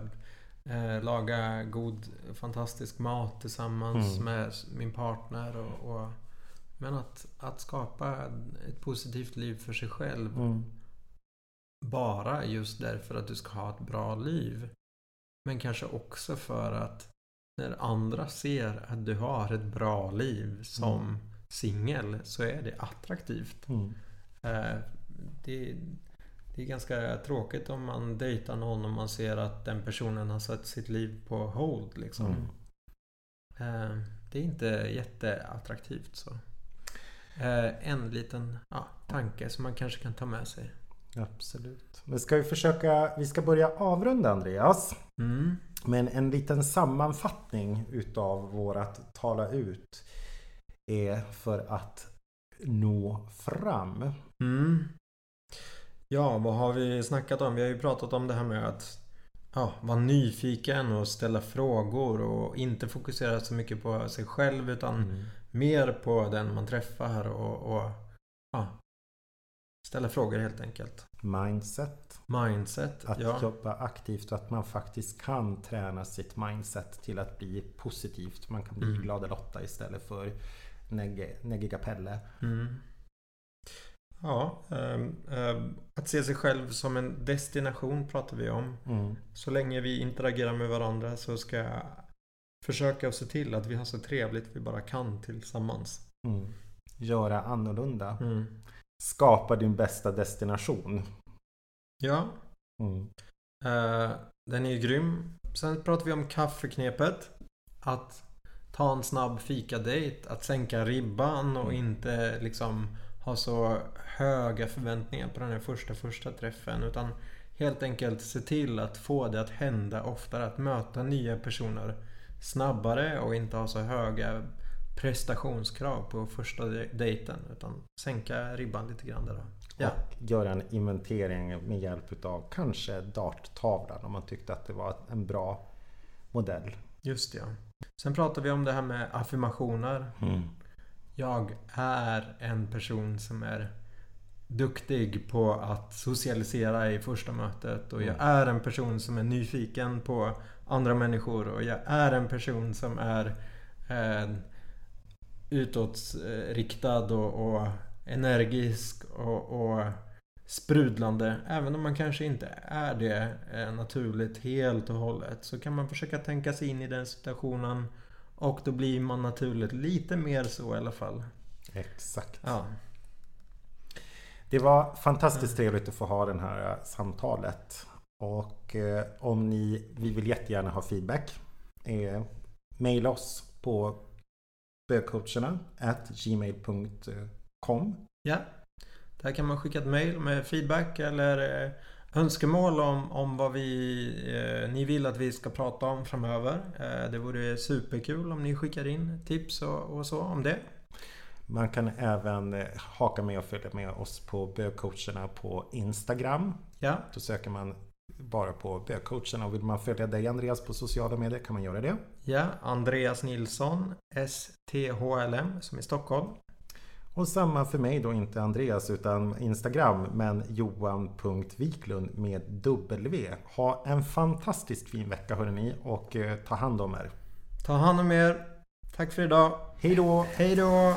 [0.64, 4.24] eh, laga god, fantastisk mat tillsammans Mm.
[4.24, 5.56] med min partner.
[5.56, 6.12] Och, och,
[6.78, 8.30] men att, att skapa
[8.68, 10.64] ett positivt liv för sig själv mm,
[11.86, 14.68] bara just därför att du ska ha ett bra liv.
[15.44, 17.08] Men kanske också för att
[17.62, 21.18] när andra ser att du har ett bra liv som
[21.48, 23.68] singel så är det attraktivt.
[23.68, 23.94] mm,
[24.42, 24.78] Eh,
[25.44, 25.76] Det,
[26.56, 30.38] det är ganska tråkigt om man dejtar någon och man ser att den personen har
[30.38, 31.98] satt sitt liv på hold.
[31.98, 32.26] Liksom.
[32.26, 32.48] mm.
[33.58, 33.98] Eh,
[34.32, 36.16] Det är inte jätteattraktivt.
[36.16, 36.30] så.
[37.40, 40.70] Eh, En liten ja, tanke som man kanske kan ta med sig.
[41.16, 42.02] Absolut.
[42.04, 44.94] Men ska vi försöka, vi ska börja avrunda Andreas.
[45.20, 45.56] Mm.
[45.84, 50.04] Men en liten sammanfattning utav vårat tala ut
[50.90, 52.06] är för att
[52.64, 54.12] nå fram.
[54.42, 54.84] Mm.
[56.08, 57.54] Ja, vad har vi snackat om?
[57.54, 58.98] Vi har ju pratat om det här med att
[59.54, 65.02] ja, vara nyfiken och ställa frågor och inte fokusera så mycket på sig själv utan
[65.02, 65.24] Mm.
[65.50, 67.90] mer på den man träffar och, och
[68.52, 68.78] ja,
[69.86, 71.06] ställa frågor helt enkelt.
[71.22, 72.20] Mindset.
[72.26, 73.38] Mindset, Att ja.
[73.42, 78.48] jobba aktivt och att man faktiskt kan träna sitt mindset till att bli positivt.
[78.48, 79.02] Man kan bli Mm.
[79.02, 80.32] glada Lotta istället för
[80.90, 82.18] negge- Pelle.
[82.42, 82.74] Mm.
[84.22, 88.76] Ja, ehm, ehm, att se sig själv som en destination pratar vi om.
[88.86, 89.16] Mm.
[89.34, 91.82] Så länge vi interagerar med varandra så ska jag
[92.66, 96.08] försöka se till att vi har så trevligt vi bara kan tillsammans.
[96.28, 96.52] Mm.
[96.98, 98.18] Göra annorlunda.
[98.20, 98.44] Mm.
[99.02, 101.02] Skapa din bästa destination.
[102.02, 102.28] Ja,
[102.82, 103.08] Mm.
[103.64, 104.10] eh,
[104.50, 105.38] den är ju grym.
[105.54, 107.30] Sen pratar vi om kaffeknepet.
[107.80, 108.22] Att
[108.72, 110.26] ta en snabb fikadejt.
[110.26, 111.86] Att sänka ribban och Mm.
[111.86, 112.96] inte liksom
[113.26, 116.82] ha så höga förväntningar på den här första första träffen.
[116.82, 117.08] Utan
[117.56, 120.46] helt enkelt se till att få det att hända oftare.
[120.46, 121.94] Att möta nya personer
[122.40, 124.42] snabbare och inte ha så höga
[124.96, 127.38] prestationskrav på första de- dejten.
[127.52, 129.42] Utan sänka ribban lite grann där då.
[129.76, 129.90] Ja.
[129.90, 134.96] Och göra en inventering med hjälp utav kanske darttavlan om man tyckte att det var
[135.10, 135.66] en bra
[136.30, 136.76] modell.
[137.02, 137.46] Just det, ja.
[138.02, 140.10] Sen pratar vi om det här med affirmationer.
[140.22, 140.42] Mm.
[141.18, 143.72] Jag är en person som är
[144.46, 147.92] duktig på att socialisera i första mötet.
[147.92, 148.20] Och jag Mm.
[148.26, 150.32] är en person som är nyfiken på
[150.66, 151.48] andra människor.
[151.48, 153.26] Och jag är en person som är
[153.88, 154.30] eh,
[155.50, 157.68] utåtriktad och, och
[158.04, 159.84] energisk och, och
[160.46, 161.36] sprudlande.
[161.48, 165.38] Även om man kanske inte är det eh, naturligt helt och hållet.
[165.44, 167.84] Så kan man försöka tänka sig in i den situationen.
[168.36, 171.24] Och då blir man naturligt lite mer så i alla fall.
[171.72, 172.40] Exakt.
[172.44, 172.66] Ja.
[174.50, 177.86] Det var fantastiskt trevligt att få ha det här eh, samtalet.
[178.22, 181.40] Och eh, om ni, vi vill jättegärna ha feedback.
[181.84, 182.22] Eh,
[182.78, 183.98] maila oss på
[184.88, 185.58] bögcoacherna
[186.24, 188.36] gmail.com Ja.
[189.22, 191.70] Där kan man skicka ett mail med feedback eller eh,
[192.16, 194.08] önskemål om, om vad vi,
[194.64, 196.60] eh, ni vill att vi ska prata om framöver.
[196.80, 200.58] Eh, det vore superkul om ni skickar in tips och, och så om det.
[201.46, 206.54] Man kan även eh, haka med och följa med oss på bögcoacherna på Instagram.
[206.78, 207.74] Ja, Då söker man
[208.18, 211.80] bara på bögcoacherna och vill man följa dig Andreas på sociala medier kan man göra
[211.80, 211.96] det.
[212.24, 212.46] ja.
[212.62, 213.94] Andreas Nilsson,
[214.28, 216.28] STHLM, som i Stockholm.
[217.16, 223.34] Och samma för mig då, inte Andreas utan Instagram, men johan.viklund med W.
[223.44, 227.10] Ha en fantastiskt fin vecka hörni och eh, ta hand om er.
[227.66, 228.46] Ta hand om er.
[228.96, 229.58] Tack för idag.
[229.78, 230.26] Hej då!
[230.36, 230.94] Hej då!